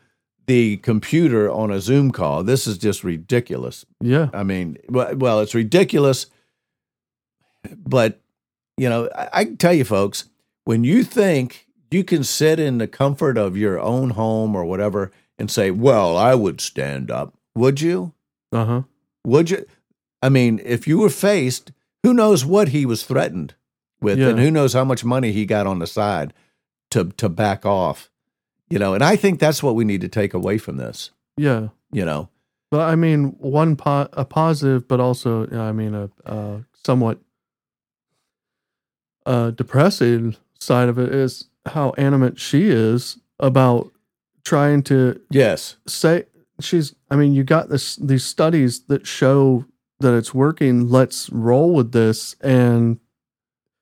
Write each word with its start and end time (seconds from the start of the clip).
the 0.49 0.77
computer 0.77 1.47
on 1.51 1.69
a 1.69 1.79
Zoom 1.79 2.09
call. 2.12 2.43
This 2.43 2.65
is 2.65 2.79
just 2.79 3.03
ridiculous. 3.03 3.85
Yeah. 4.01 4.29
I 4.33 4.41
mean, 4.41 4.77
well, 4.89 5.15
well, 5.15 5.39
it's 5.41 5.53
ridiculous, 5.53 6.25
but 7.77 8.19
you 8.77 8.89
know, 8.89 9.09
I, 9.15 9.29
I 9.33 9.45
can 9.45 9.57
tell 9.57 9.73
you, 9.73 9.85
folks, 9.85 10.25
when 10.65 10.83
you 10.83 11.03
think 11.03 11.67
you 11.91 12.03
can 12.03 12.23
sit 12.23 12.59
in 12.59 12.79
the 12.79 12.88
comfort 12.88 13.38
of 13.38 13.55
your 13.57 13.79
own 13.79 14.12
home 14.12 14.55
or 14.55 14.65
whatever 14.65 15.12
and 15.38 15.51
say, 15.51 15.69
"Well, 15.71 16.17
I 16.17 16.33
would 16.35 16.62
stand 16.62 17.12
up," 17.12 17.33
would 17.55 17.79
you? 17.81 18.13
Uh 18.51 18.65
huh. 18.65 18.81
Would 19.25 19.51
you? 19.51 19.65
I 20.21 20.29
mean, 20.29 20.59
if 20.63 20.88
you 20.88 20.97
were 20.97 21.09
faced, 21.09 21.71
who 22.03 22.13
knows 22.13 22.43
what 22.43 22.69
he 22.69 22.85
was 22.85 23.03
threatened 23.03 23.53
with, 24.01 24.17
Yeah. 24.17 24.29
and 24.29 24.39
who 24.39 24.49
knows 24.51 24.73
how 24.73 24.83
much 24.83 25.05
money 25.05 25.31
he 25.31 25.45
got 25.45 25.67
on 25.67 25.79
the 25.79 25.88
side 25.88 26.33
to 26.91 27.05
to 27.17 27.29
back 27.29 27.65
off. 27.65 28.08
You 28.69 28.79
know, 28.79 28.93
and 28.93 29.03
I 29.03 29.15
think 29.15 29.39
that's 29.39 29.63
what 29.63 29.75
we 29.75 29.84
need 29.84 30.01
to 30.01 30.08
take 30.08 30.34
away 30.34 30.58
from 30.58 30.77
this. 30.77 31.12
Yeah. 31.38 31.69
You 31.91 32.05
know, 32.05 32.29
But 32.69 32.82
I 32.82 32.95
mean, 32.95 33.36
one 33.39 33.75
po- 33.75 34.10
a 34.13 34.25
positive, 34.25 34.88
but 34.88 34.99
also, 34.99 35.49
I 35.49 35.71
mean, 35.71 35.95
a, 35.95 36.10
a 36.25 36.63
somewhat 36.84 37.19
uh, 39.25 39.51
depressing 39.51 40.36
side 40.60 40.88
of 40.89 40.99
it 40.99 41.13
is 41.13 41.45
how 41.65 41.91
animate 41.97 42.39
she 42.39 42.69
is 42.69 43.17
about 43.39 43.91
trying 44.45 44.84
to 44.84 45.19
yes, 45.32 45.77
say 45.88 46.25
she's. 46.60 46.93
I 47.10 47.15
mean, 47.15 47.34
you 47.34 47.43
got 47.43 47.69
this 47.69 47.95
these 47.95 48.23
studies 48.23 48.82
that 48.86 49.08
show 49.08 49.65
that 49.99 50.13
it's 50.13 50.34
working. 50.34 50.89
Let's 50.89 51.29
roll 51.32 51.73
with 51.73 51.91
this 51.91 52.36
and 52.41 52.99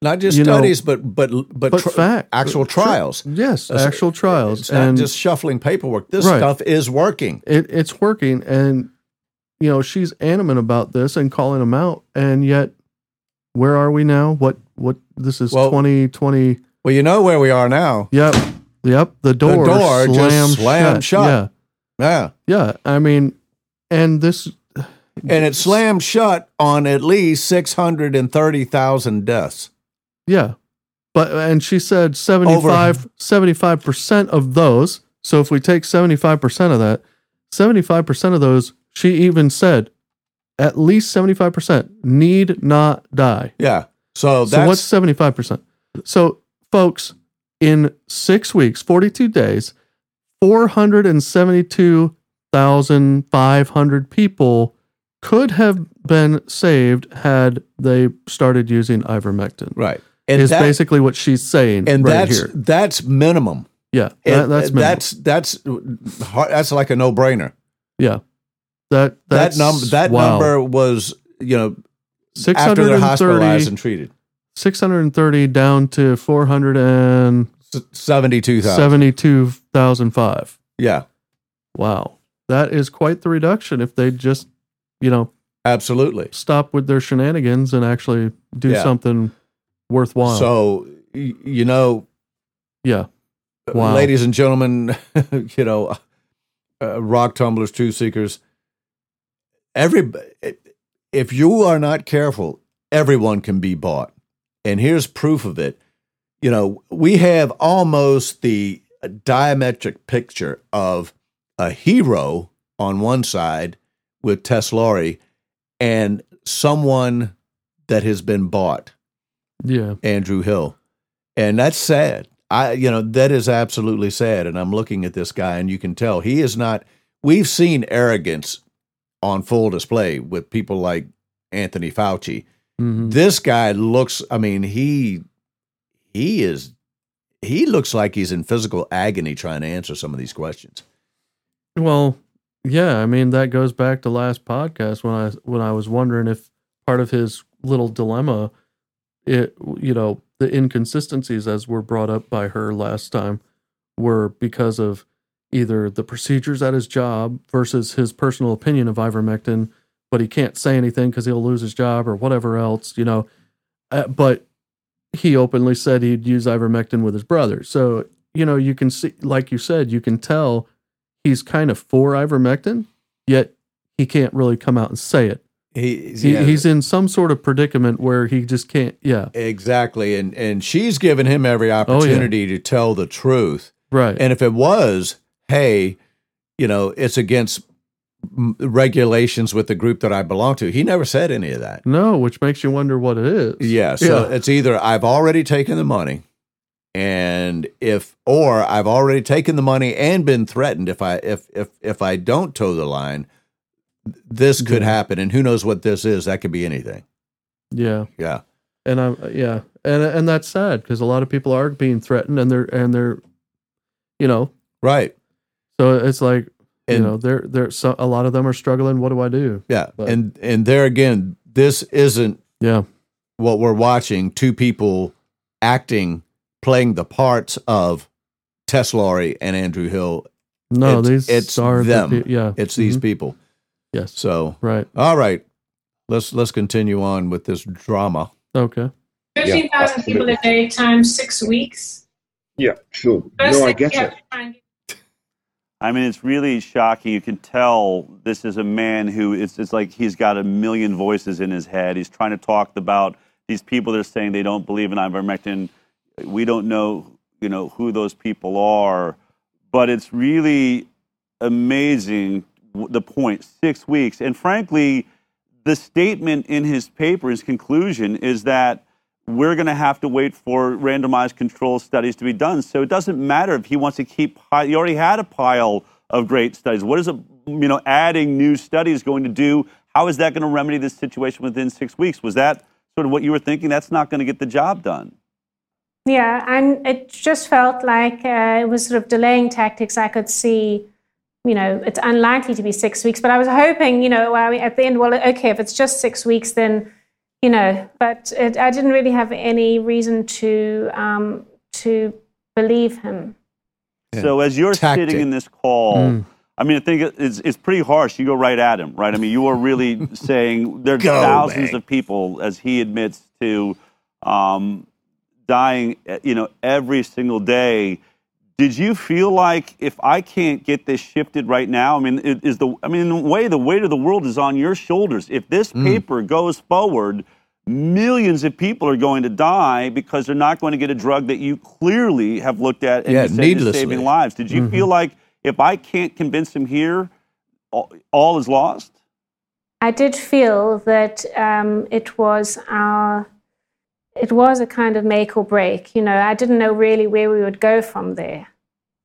not 0.02 0.20
just 0.20 0.38
You 0.38 0.44
know, 0.44 0.54
studies, 0.58 0.82
but 0.82 1.16
but 1.16 1.30
but, 1.32 1.72
but 1.72 1.80
tri- 1.82 1.92
fact 1.92 2.30
actual 2.34 2.66
Tri- 2.66 2.84
trials. 2.84 3.24
yes, 3.26 3.68
That's- 3.70 3.86
actual 3.88 4.12
trials, 4.12 4.60
It's 4.62 4.72
not 4.72 4.82
and 4.90 4.98
just 4.98 5.18
shuffling 5.18 5.60
paperwork. 5.60 6.10
This 6.12 6.26
Right. 6.26 6.38
stuff 6.38 6.62
is 6.62 6.90
working. 6.90 7.42
it, 7.48 7.66
it's 7.70 8.00
working 8.00 8.44
and 8.46 8.90
you 9.60 9.70
know 9.70 9.82
she's 9.82 10.12
animate 10.20 10.58
about 10.58 10.94
this 10.94 11.18
and 11.18 11.32
calling 11.32 11.60
them 11.60 11.74
out 11.74 12.04
and 12.14 12.46
yet 12.46 12.72
where 13.54 13.76
are 13.76 13.92
we 13.92 14.04
now 14.04 14.34
what 14.34 14.58
what 14.76 14.98
this 15.16 15.42
is 15.42 15.52
Well- 15.52 15.72
2020 15.72 16.60
Well, 16.86 16.94
you 16.94 17.02
know 17.02 17.24
where 17.24 17.40
we 17.40 17.50
are 17.50 17.68
now. 17.68 18.08
yep 18.12 18.36
yep 18.84 19.14
the 19.24 19.34
door, 19.34 19.66
the 19.66 19.74
door 19.74 20.06
just 20.08 20.16
slammed, 20.30 20.54
slammed 20.54 21.04
shut. 21.04 21.26
yeah 21.28 21.48
Yeah, 22.00 22.30
yeah 22.46 22.74
i 22.86 23.00
mean 23.00 23.34
and 23.90 24.22
this 24.22 24.48
and 24.76 25.44
it 25.44 25.56
slammed 25.56 26.04
shut 26.04 26.50
on 26.60 26.86
at 26.86 27.02
least 27.04 27.46
six 27.46 27.74
hundred 27.74 28.16
and 28.16 28.32
thirty 28.32 28.64
thousand 28.64 29.26
deaths. 29.26 29.72
Yeah 30.28 30.54
but 31.14 31.32
and 31.32 31.64
she 31.64 31.80
said 31.80 32.16
75 32.16 33.08
75% 33.18 34.28
of 34.28 34.54
those 34.54 35.02
so 35.24 35.40
if 35.42 35.50
we 35.50 35.60
take 35.60 35.84
75% 35.84 36.72
of 36.72 36.80
that 36.80 37.02
75% 37.52 38.34
of 38.34 38.42
those 38.42 38.74
she 38.94 39.16
even 39.16 39.50
said 39.50 39.90
at 40.60 40.78
least 40.78 41.16
75% 41.16 41.90
need 42.04 42.62
not 42.64 43.06
die 43.14 43.54
Yeah. 43.58 43.86
So 44.16 44.46
So 44.46 44.66
what's 44.66 44.82
seventy 44.82 45.14
five 45.14 45.36
percent? 45.36 45.64
So, 46.04 46.40
folks, 46.72 47.14
in 47.60 47.94
six 48.08 48.56
weeks, 48.56 48.82
forty 48.82 49.12
two 49.12 49.28
days, 49.28 49.76
four 50.42 50.68
hundred 50.70 51.06
and 51.06 51.22
seventy 51.22 51.64
two 51.64 52.16
thousand 52.52 53.30
five 53.30 53.70
hundred 53.70 54.10
people 54.10 54.76
could 55.22 55.52
have 55.52 55.86
been 56.02 56.42
saved 56.50 57.14
had 57.14 57.62
they 57.80 58.10
started 58.28 58.72
using 58.72 59.04
ivermectin. 59.04 59.72
right. 59.76 60.02
And 60.28 60.42
is 60.42 60.50
that- 60.50 60.60
basically 60.62 61.00
what 61.00 61.16
she's 61.16 61.42
saying 61.44 61.88
and 61.88 62.04
right 62.04 62.12
that's 62.28 62.38
here. 62.38 62.52
that's 62.54 63.04
minimum. 63.04 63.66
Yeah, 63.94 64.10
that, 64.26 64.48
that's 64.50 64.72
minimal. 64.72 64.82
that's 64.82 65.12
that's 65.12 65.58
that's 66.50 66.72
like 66.72 66.90
a 66.90 66.96
no 66.96 67.12
brainer. 67.14 67.54
yeah. 67.98 68.20
That 68.92 69.18
That 69.30 69.58
number 69.58 69.86
that 69.88 70.12
wow. 70.12 70.32
number 70.32 70.62
was 70.62 71.14
you 71.40 71.58
know 71.58 71.76
after 72.56 72.86
they're 72.86 73.00
hospitalized 73.00 73.68
and 73.68 73.78
treated 73.78 74.12
630 74.56 75.48
down 75.48 75.88
to 75.90 76.16
four 76.16 76.46
hundred 76.46 76.78
and 76.78 77.48
seventy 77.92 78.42
two 78.42 78.62
thousand. 78.62 78.78
seventy 78.78 79.12
two 79.12 79.52
thousand 79.74 80.12
five. 80.12 80.58
Yeah, 80.78 81.04
Wow. 81.76 82.18
That 82.50 82.72
is 82.74 82.90
quite 82.90 83.22
the 83.24 83.30
reduction 83.30 83.82
if 83.82 83.94
they 83.96 84.10
just, 84.10 84.48
you 85.02 85.10
know, 85.10 85.32
absolutely. 85.66 86.30
stop 86.32 86.74
with 86.74 86.88
their 86.88 87.02
shenanigans 87.02 87.74
and 87.74 87.84
actually 87.84 88.32
do 88.58 88.70
Yeah. 88.70 88.84
something 88.84 89.32
worthwhile. 89.90 90.38
So 90.38 90.88
you 91.14 91.66
know, 91.66 92.08
yeah. 92.84 93.08
Uh, 93.68 93.74
wow. 93.74 93.94
ladies 93.94 94.24
and 94.24 94.34
gentlemen, 94.34 94.96
you 95.58 95.66
know, 95.66 95.88
uh, 95.88 95.96
uh, 96.82 97.02
rock 97.02 97.36
tumblers, 97.36 97.72
truth 97.72 97.96
seekers. 97.96 98.40
Every 99.76 100.12
eh, 100.42 100.54
if 101.12 101.34
you 101.34 101.62
are 101.62 101.80
not 101.80 102.06
careful, 102.06 102.62
everyone 102.92 103.42
can 103.42 103.60
be 103.60 103.76
bought, 103.76 104.14
and 104.64 104.80
here's 104.80 105.08
proof 105.08 105.46
of 105.46 105.60
it. 105.60 105.80
You 106.42 106.52
know, 106.52 106.84
we 106.90 107.18
have 107.18 107.52
almost 107.60 108.42
the 108.42 108.82
diametric 109.04 109.98
picture 110.08 110.62
of 110.72 111.14
a 111.58 111.72
hero 111.72 112.52
on 112.80 113.00
one 113.00 113.24
side 113.24 113.78
with 114.22 114.44
Tess 114.44 114.72
Lawrie, 114.72 115.20
and 115.80 116.22
someone 116.46 117.36
that 117.88 118.04
has 118.04 118.22
been 118.22 118.48
bought, 118.48 118.94
Yeah. 119.64 119.96
Andrew 120.04 120.42
Hill. 120.42 120.78
And 121.36 121.58
that's 121.60 121.78
sad. 121.78 122.28
I 122.50 122.74
you 122.74 122.90
know, 122.90 123.02
that 123.02 123.32
is 123.32 123.50
absolutely 123.50 124.10
sad. 124.10 124.48
And 124.48 124.58
I'm 124.58 124.72
looking 124.72 125.06
at 125.06 125.14
this 125.14 125.32
guy 125.32 125.58
and 125.58 125.70
you 125.70 125.78
can 125.78 125.96
tell 125.96 126.22
he 126.22 126.42
is 126.42 126.56
not 126.58 126.84
we've 127.24 127.48
seen 127.48 127.86
arrogance 127.90 128.62
on 129.22 129.42
full 129.42 129.70
display 129.70 130.20
with 130.20 130.50
people 130.50 130.78
like 130.80 131.08
Anthony 131.52 131.92
Fauci. 131.92 132.46
Mhm. 132.80 133.12
This 133.12 133.40
guy 133.40 133.72
looks 133.72 134.22
I 134.32 134.38
mean, 134.38 134.64
he 134.64 135.22
he 136.14 136.44
is 136.44 136.74
he 137.42 137.66
looks 137.66 137.94
like 137.94 138.16
he's 138.16 138.32
in 138.32 138.44
physical 138.44 138.88
agony 138.92 139.36
trying 139.36 139.62
to 139.62 139.68
answer 139.68 139.96
some 139.96 140.14
of 140.14 140.20
these 140.20 140.34
questions. 140.34 140.84
Well, 141.78 142.18
yeah, 142.64 142.98
I 142.98 143.06
mean 143.06 143.30
that 143.32 143.50
goes 143.50 143.74
back 143.74 144.02
to 144.02 144.10
last 144.10 144.46
podcast 144.46 145.04
when 145.04 145.14
I 145.14 145.30
when 145.44 145.62
I 145.62 145.72
was 145.72 145.88
wondering 145.90 146.28
if 146.28 146.50
part 146.86 147.00
of 147.00 147.12
his 147.12 147.44
little 147.64 147.90
dilemma, 147.90 148.52
it 149.28 149.56
you 149.80 149.94
know 149.94 150.22
the 150.40 150.56
inconsistencies 150.56 151.48
as 151.48 151.68
were 151.68 151.82
brought 151.82 152.10
up 152.10 152.30
by 152.30 152.48
her 152.50 152.74
last 152.74 153.12
time, 153.12 153.42
were 153.98 154.30
because 154.30 154.80
of 154.80 155.06
either 155.52 155.90
the 155.90 156.04
procedures 156.04 156.62
at 156.62 156.74
his 156.74 156.88
job 156.88 157.40
versus 157.52 157.94
his 157.94 158.14
personal 158.14 158.52
opinion 158.52 158.88
of 158.88 158.98
ivermectin, 158.98 159.70
but 160.12 160.22
he 160.22 160.28
can't 160.28 160.58
say 160.58 160.78
anything 160.78 161.10
because 161.10 161.26
he'll 161.26 161.44
lose 161.44 161.62
his 161.62 161.74
job 161.74 162.08
or 162.08 162.16
whatever 162.16 162.58
else, 162.58 162.98
you 162.98 163.06
know. 163.06 163.28
Uh, 163.92 164.08
but 164.08 164.46
he 165.14 165.36
openly 165.36 165.74
said 165.74 166.04
he'd 166.04 166.28
use 166.28 166.46
ivermectin 166.46 167.02
with 167.02 167.14
his 167.14 167.24
brother, 167.24 167.64
so 167.64 168.06
you 168.34 168.46
know 168.46 168.56
you 168.56 168.76
can 168.76 168.90
see, 168.90 169.14
like 169.22 169.52
you 169.52 169.58
said, 169.58 169.92
you 169.92 170.02
can 170.02 170.18
tell 170.18 170.68
he's 171.24 171.42
kind 171.42 171.72
of 171.72 171.80
for 171.80 172.12
ivermectin, 172.14 172.86
yet 173.26 173.54
he 173.98 174.06
can't 174.06 174.34
really 174.34 174.58
come 174.58 174.78
out 174.78 174.90
and 174.90 175.00
say 175.00 175.28
it. 175.28 175.44
He, 175.80 176.14
He, 176.16 176.34
yeah, 176.34 176.42
He's 176.44 176.66
in 176.66 176.82
some 176.82 177.08
sort 177.08 177.32
of 177.32 177.44
predicament 177.44 178.00
where 178.00 178.28
he 178.28 178.46
just 178.46 178.68
can't. 178.70 178.96
Yeah, 179.02 179.30
exactly 179.34 180.16
and 180.16 180.34
and 180.36 180.64
she's 180.64 180.98
given 180.98 181.26
him 181.26 181.46
every 181.46 181.72
Oh, 181.72 181.76
yeah. 181.76 181.82
opportunity 181.82 182.48
to 182.48 182.58
tell 182.60 182.96
the 182.96 183.06
truth. 183.08 183.72
right. 183.92 184.18
And 184.20 184.32
if 184.34 184.42
it 184.42 184.54
was, 184.54 185.18
hey, 185.48 185.98
you 186.58 186.68
know, 186.68 186.94
it's 186.98 187.18
against 187.18 187.62
regulations 188.60 189.54
with 189.54 189.68
the 189.68 189.76
group 189.76 190.00
that 190.02 190.12
I 190.12 190.24
belong 190.24 190.56
to, 190.56 190.72
he 190.72 190.84
never 190.84 191.06
said 191.06 191.32
any 191.32 191.52
of 191.52 191.60
that. 191.62 191.86
no, 191.86 192.18
which 192.18 192.42
makes 192.42 192.64
you 192.64 192.72
wonder 192.72 192.98
what 192.98 193.18
it 193.18 193.26
is. 193.26 193.56
Yeah. 193.60 193.96
So 193.96 194.28
Yeah. 194.30 194.36
it's 194.36 194.50
either 194.50 194.82
I've 194.84 195.04
already 195.04 195.44
taken 195.44 195.78
the 195.78 195.84
money, 195.84 196.24
and 196.96 197.68
if 197.80 198.16
or 198.26 198.64
I've 198.64 198.88
already 198.88 199.22
taken 199.22 199.56
the 199.56 199.62
money 199.62 199.96
and 199.96 200.26
been 200.26 200.46
threatened 200.46 200.90
if 200.90 201.02
I 201.02 201.18
if 201.18 201.48
if 201.54 201.70
if 201.82 202.02
I 202.02 202.16
don't 202.16 202.56
toe 202.56 202.74
the 202.76 202.86
line, 202.86 203.28
this 204.30 204.62
could 204.62 204.82
Yeah. 204.82 204.88
happen. 204.90 205.20
And 205.20 205.32
who 205.32 205.42
knows 205.44 205.64
what 205.66 205.82
this 205.82 206.06
is? 206.06 206.26
That 206.26 206.42
could 206.42 206.52
be 206.52 206.66
anything. 206.66 207.04
Yeah, 207.72 208.06
Yeah. 208.18 208.42
and 208.86 209.00
I'm 209.02 209.18
yeah, 209.34 209.62
and 209.84 210.04
and 210.04 210.28
that's 210.28 210.48
sad 210.48 210.82
because 210.82 211.02
a 211.02 211.06
lot 211.06 211.24
of 211.24 211.30
people 211.30 211.52
are 211.52 211.70
being 211.70 212.00
threatened 212.00 212.40
and 212.40 212.50
they're 212.50 212.64
and 212.74 212.94
they're, 212.94 213.20
you 214.20 214.28
know, 214.28 214.52
Right. 214.82 215.16
so 215.80 215.98
it's 215.98 216.22
like 216.22 216.48
And- 216.88 216.98
you 217.00 217.04
know 217.04 217.18
they're 217.18 217.44
they're 217.46 217.72
so 217.72 217.96
a 218.00 218.08
lot 218.08 218.26
of 218.26 218.34
them 218.34 218.48
are 218.48 218.54
struggling. 218.54 219.00
What 219.00 219.10
do 219.10 219.20
I 219.20 219.28
do? 219.30 219.64
Yeah. 219.68 219.88
But- 219.98 220.10
and 220.10 220.38
and 220.42 220.66
there 220.66 220.86
again, 220.86 221.36
this 221.52 221.84
isn't 221.84 222.42
Yeah, 222.62 222.84
what 223.38 223.60
we're 223.60 223.74
watching. 223.74 224.32
Two 224.32 224.54
people 224.54 225.14
acting, 225.62 226.24
playing 226.62 226.94
the 226.94 227.04
parts 227.06 227.58
of 227.68 228.08
Tess 228.68 228.94
Lawrie 228.94 229.36
and 229.42 229.56
Andrew 229.56 229.90
Hill. 229.90 230.26
no, 230.72 231.00
It's- 231.00 231.08
these 231.08 231.30
it's 231.30 231.58
are 231.58 231.84
them. 231.84 232.10
pe- 232.10 232.24
yeah, 232.32 232.54
It's 232.58 232.76
these 232.76 232.98
Mhm. 232.98 233.02
people. 233.02 233.36
Yes, 233.94 234.14
So 234.14 234.56
right. 234.62 234.88
all 234.96 235.18
right. 235.18 235.46
Let's 236.10 236.34
let's 236.34 236.52
continue 236.52 237.02
on 237.02 237.30
with 237.30 237.46
this 237.46 237.64
drama. 237.64 238.32
Okay. 238.56 238.92
15,000 239.36 240.04
people 240.04 240.30
a 240.30 240.38
day 240.38 240.68
times 240.68 241.16
six 241.16 241.44
weeks. 241.44 242.08
Yeah, 242.58 242.74
sure. 242.92 243.24
First 243.40 243.60
No, 243.60 243.66
I 243.68 243.74
get 243.74 243.94
it. 243.94 244.10
to 244.10 244.16
try 244.32 244.42
and 244.42 244.54
get 244.54 244.64
I 245.80 245.92
mean, 245.92 246.06
it's 246.06 246.24
really 246.24 246.60
shocking. 246.60 247.14
You 247.14 247.22
can 247.22 247.38
tell 247.38 248.08
this 248.24 248.44
is 248.46 248.58
a 248.58 248.64
man 248.64 249.08
who 249.08 249.34
it's, 249.34 249.60
it's 249.60 249.72
like 249.74 249.92
he's 249.92 250.16
got 250.16 250.38
a 250.38 250.44
million 250.44 250.96
voices 250.96 251.40
in 251.40 251.52
his 251.52 251.68
head. 251.68 251.98
He's 251.98 252.10
trying 252.10 252.32
to 252.32 252.38
talk 252.38 252.76
about 252.76 253.16
these 253.48 253.62
people 253.62 253.94
that 253.94 254.00
are 254.00 254.04
saying 254.04 254.32
they 254.32 254.44
don't 254.44 254.66
believe 254.66 254.92
in 254.92 254.98
ivermectin. 254.98 255.70
We 256.24 256.46
don't 256.46 256.68
know, 256.68 257.12
you 257.42 257.50
know, 257.50 257.70
who 257.70 257.92
those 257.92 258.14
people 258.16 258.58
are, 258.58 259.16
but 259.72 259.90
it's 259.90 260.12
really 260.12 260.88
amazing 261.42 262.32
w- 262.34 262.57
the 262.90 263.02
point 263.02 263.44
six 263.44 263.88
weeks. 263.88 264.22
And 264.22 264.36
frankly, 264.36 265.08
the 265.66 265.76
statement 265.76 266.46
in 266.48 266.64
his 266.64 266.90
paper, 266.90 267.30
his 267.30 267.44
conclusion, 267.44 268.16
is 268.18 268.44
that 268.44 268.86
we're 269.28 269.56
going 269.56 269.68
to 269.68 269.76
have 269.76 270.00
to 270.00 270.08
wait 270.08 270.34
for 270.34 270.72
randomized 270.72 271.36
control 271.36 271.80
studies 271.80 272.16
to 272.16 272.24
be 272.24 272.34
done. 272.34 272.62
So 272.62 272.82
it 272.82 272.90
doesn't 272.90 273.18
matter 273.18 273.56
if 273.56 273.66
he 273.66 273.76
wants 273.76 273.98
to 273.98 274.06
keep. 274.06 274.40
He 274.64 274.76
already 274.76 274.96
had 274.96 275.20
a 275.20 275.24
pile 275.24 275.84
of 276.10 276.28
great 276.28 276.56
studies. 276.56 276.84
What 276.84 277.00
is 277.00 277.08
a 277.08 277.20
you 277.46 277.68
know 277.68 277.82
adding 277.86 278.38
new 278.38 278.56
studies 278.56 279.04
going 279.04 279.24
to 279.24 279.30
do? 279.30 279.68
How 279.94 280.08
is 280.08 280.18
that 280.18 280.34
going 280.34 280.42
to 280.42 280.48
remedy 280.48 280.78
this 280.78 280.94
situation 280.94 281.44
within 281.44 281.70
six 281.70 281.98
weeks? 281.98 282.24
Was 282.24 282.36
that 282.36 282.66
sort 282.96 283.06
of 283.06 283.12
what 283.12 283.24
you 283.24 283.32
were 283.32 283.40
thinking? 283.40 283.70
That's 283.70 283.92
not 283.92 284.10
going 284.10 284.20
to 284.20 284.26
get 284.26 284.40
the 284.40 284.46
job 284.46 284.84
done. 284.84 285.16
Yeah, 286.06 286.46
and 286.48 286.88
it 286.88 287.10
just 287.10 287.50
felt 287.50 287.84
like 287.84 288.24
uh, 288.24 288.60
it 288.62 288.70
was 288.70 288.88
sort 288.88 289.04
of 289.04 289.10
delaying 289.10 289.50
tactics. 289.50 289.98
I 289.98 290.08
could 290.08 290.30
see, 290.30 290.88
you 291.48 291.56
know, 291.56 291.82
it's 291.86 292.00
unlikely 292.04 292.56
to 292.56 292.64
be 292.64 292.72
six 292.72 293.04
weeks, 293.04 293.20
but 293.22 293.32
I 293.32 293.38
was 293.38 293.48
hoping, 293.48 294.04
you 294.04 294.10
know, 294.10 294.32
well, 294.32 294.54
at 294.54 294.76
the 294.76 294.84
end, 294.84 295.00
well, 295.00 295.14
okay, 295.14 295.50
if 295.50 295.60
it's 295.60 295.74
just 295.74 296.02
six 296.02 296.26
weeks, 296.26 296.52
then, 296.54 296.92
you 297.42 297.50
know, 297.50 297.90
but 298.00 298.32
it, 298.38 298.58
I 298.58 298.70
didn't 298.72 298.92
really 298.92 299.12
have 299.12 299.32
any 299.32 299.80
reason 299.80 300.26
to 300.26 300.90
um, 300.94 301.46
to 301.74 302.14
believe 302.56 303.02
him. 303.02 303.36
Yeah. 304.14 304.22
So 304.22 304.40
as 304.40 304.58
you're 304.58 304.74
Tactic. 304.74 305.10
sitting 305.10 305.22
in 305.22 305.30
this 305.30 305.48
call, 305.48 305.98
Mm. 305.98 306.26
I 306.60 306.64
mean, 306.64 306.78
I 306.78 306.80
think 306.80 307.14
it's 307.20 307.40
it's 307.46 307.56
pretty 307.58 307.82
harsh. 307.84 308.18
You 308.18 308.26
go 308.26 308.34
right 308.34 308.58
at 308.58 308.80
him, 308.80 308.96
right? 308.96 309.14
I 309.14 309.18
mean, 309.18 309.32
you 309.32 309.46
are 309.46 309.56
really 309.56 310.08
saying 310.16 310.82
there's 310.84 311.04
Go, 311.04 311.22
thousands 311.22 311.72
man. 311.72 311.76
of 311.76 311.86
people, 311.86 312.42
as 312.42 312.58
he 312.58 312.82
admits 312.82 313.22
to, 313.42 313.78
um, 314.24 314.88
dying, 315.48 315.98
eh, 316.08 316.18
you 316.24 316.34
know, 316.34 316.50
every 316.64 317.04
single 317.04 317.40
day. 317.40 318.00
Did 318.58 318.76
you 318.76 318.96
feel 318.96 319.30
like 319.32 319.76
if 319.78 319.96
I 320.02 320.20
can't 320.22 320.64
get 320.64 320.88
this 320.88 321.00
shifted 321.00 321.48
right 321.48 321.70
now, 321.70 321.96
I 321.98 322.00
mean, 322.00 322.20
it 322.24 322.44
is 322.44 322.58
the 322.58 322.74
I 322.82 322.88
mean, 322.88 323.02
in 323.02 323.12
a 323.12 323.22
way, 323.22 323.48
the 323.48 323.58
weight 323.58 323.84
of 323.84 323.92
the 323.92 323.96
world 323.98 324.26
is 324.26 324.38
on 324.40 324.56
your 324.56 324.74
shoulders. 324.74 325.28
If 325.30 325.48
this 325.48 325.72
Mm. 325.74 325.84
paper 325.84 326.22
goes 326.24 326.60
forward, 326.62 327.24
millions 327.68 328.44
of 328.44 328.58
people 328.58 328.88
are 328.88 328.98
going 328.98 329.22
to 329.24 329.30
die 329.30 329.90
because 329.90 330.26
they're 330.26 330.34
not 330.36 330.60
going 330.60 330.72
to 330.72 330.78
get 330.78 330.90
a 330.90 330.96
drug 330.96 331.28
that 331.28 331.38
you 331.38 331.56
clearly 331.58 332.40
have 332.40 332.60
looked 332.60 332.84
at 332.84 333.06
and 333.06 333.14
Yeah, 333.14 333.24
you 333.24 333.28
said 333.28 333.34
is 333.34 333.46
needlessly. 333.46 333.80
saving 333.82 334.04
lives. 334.04 334.34
Did 334.34 334.50
you 334.50 334.68
feel 334.72 334.88
like 334.88 335.12
if 335.44 335.60
I 335.60 335.76
can't 335.76 336.16
convince 336.16 336.56
him 336.56 336.66
here, 336.66 337.10
all, 337.70 337.92
all 338.12 338.40
is 338.40 338.48
lost? 338.48 338.92
I 339.82 339.92
did 339.92 340.16
feel 340.16 340.80
that 340.80 341.24
um, 341.36 341.86
it 341.92 342.18
was 342.18 342.58
our, 342.68 343.28
it 344.22 344.32
was 344.32 344.60
a 344.60 344.66
kind 344.66 344.98
of 344.98 345.04
make 345.06 345.38
or 345.38 345.44
break. 345.44 345.96
You 345.96 346.02
know, 346.02 346.18
I 346.18 346.34
didn't 346.34 346.58
know 346.58 346.74
really 346.74 347.08
where 347.08 347.30
we 347.30 347.42
would 347.42 347.60
go 347.60 347.82
from 347.82 348.16
there 348.16 348.48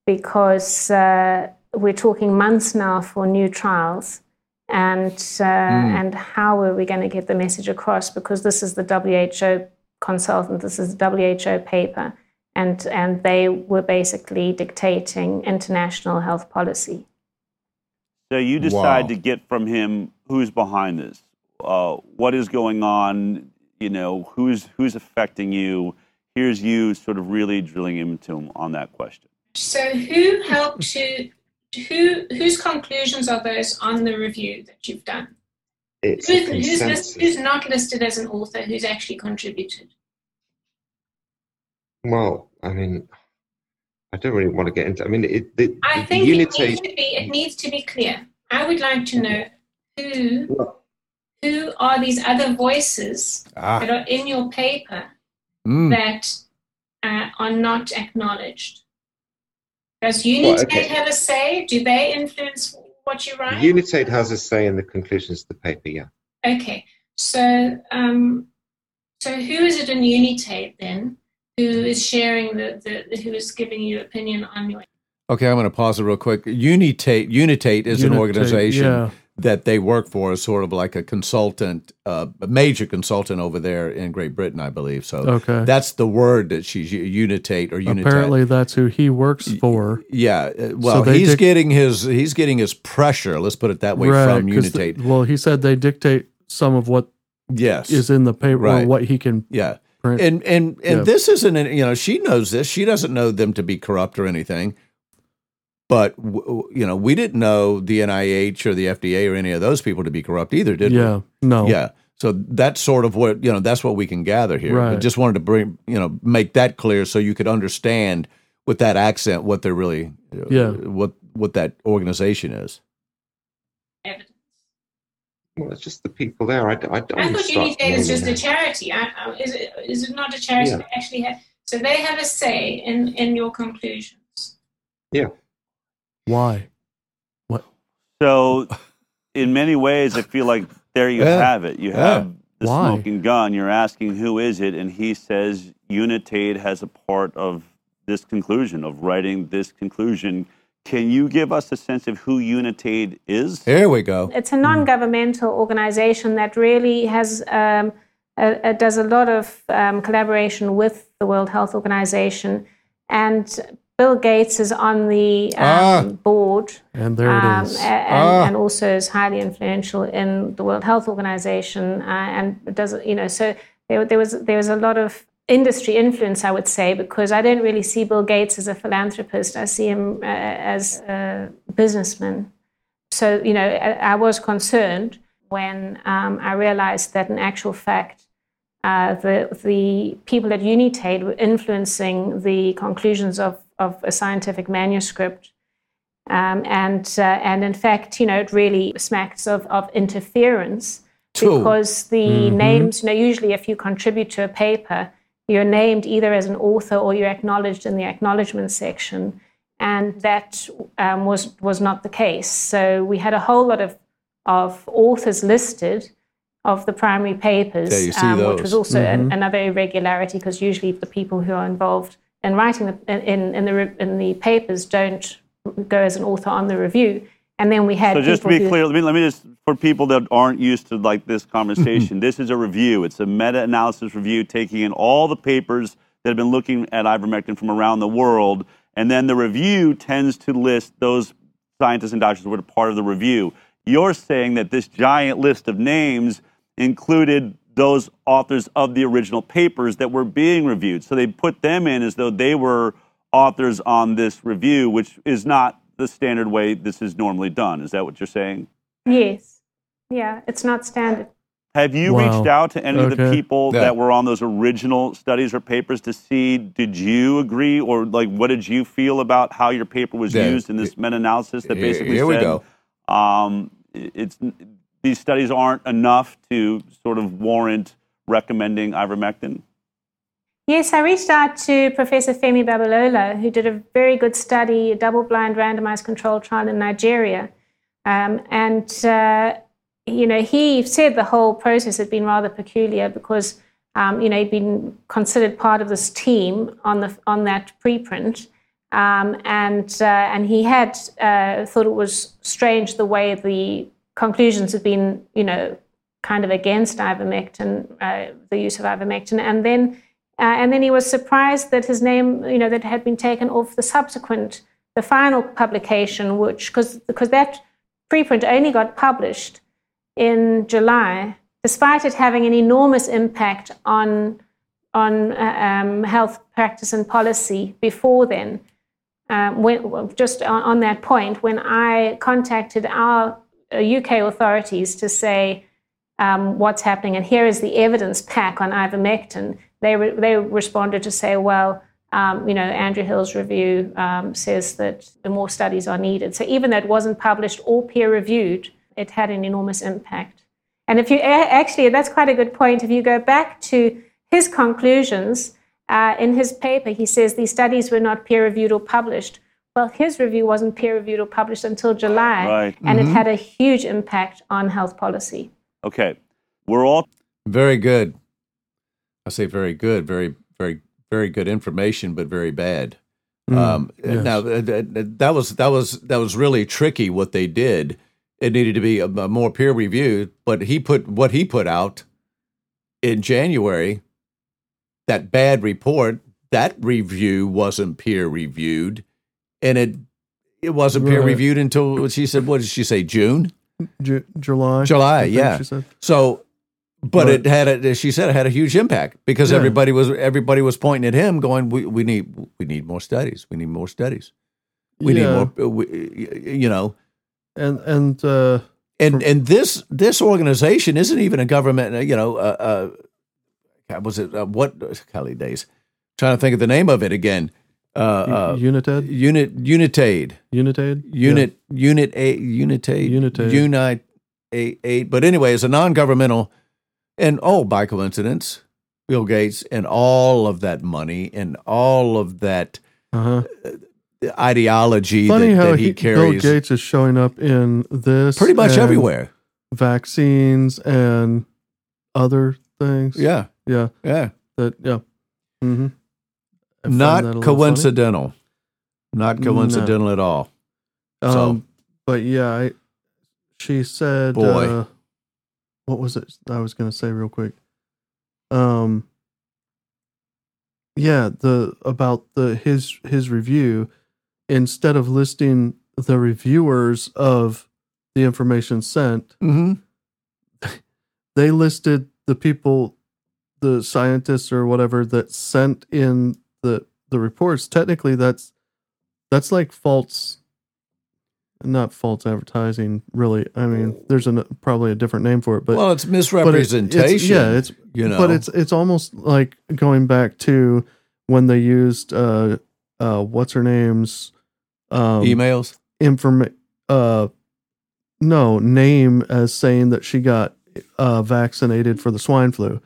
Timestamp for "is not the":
255.24-256.06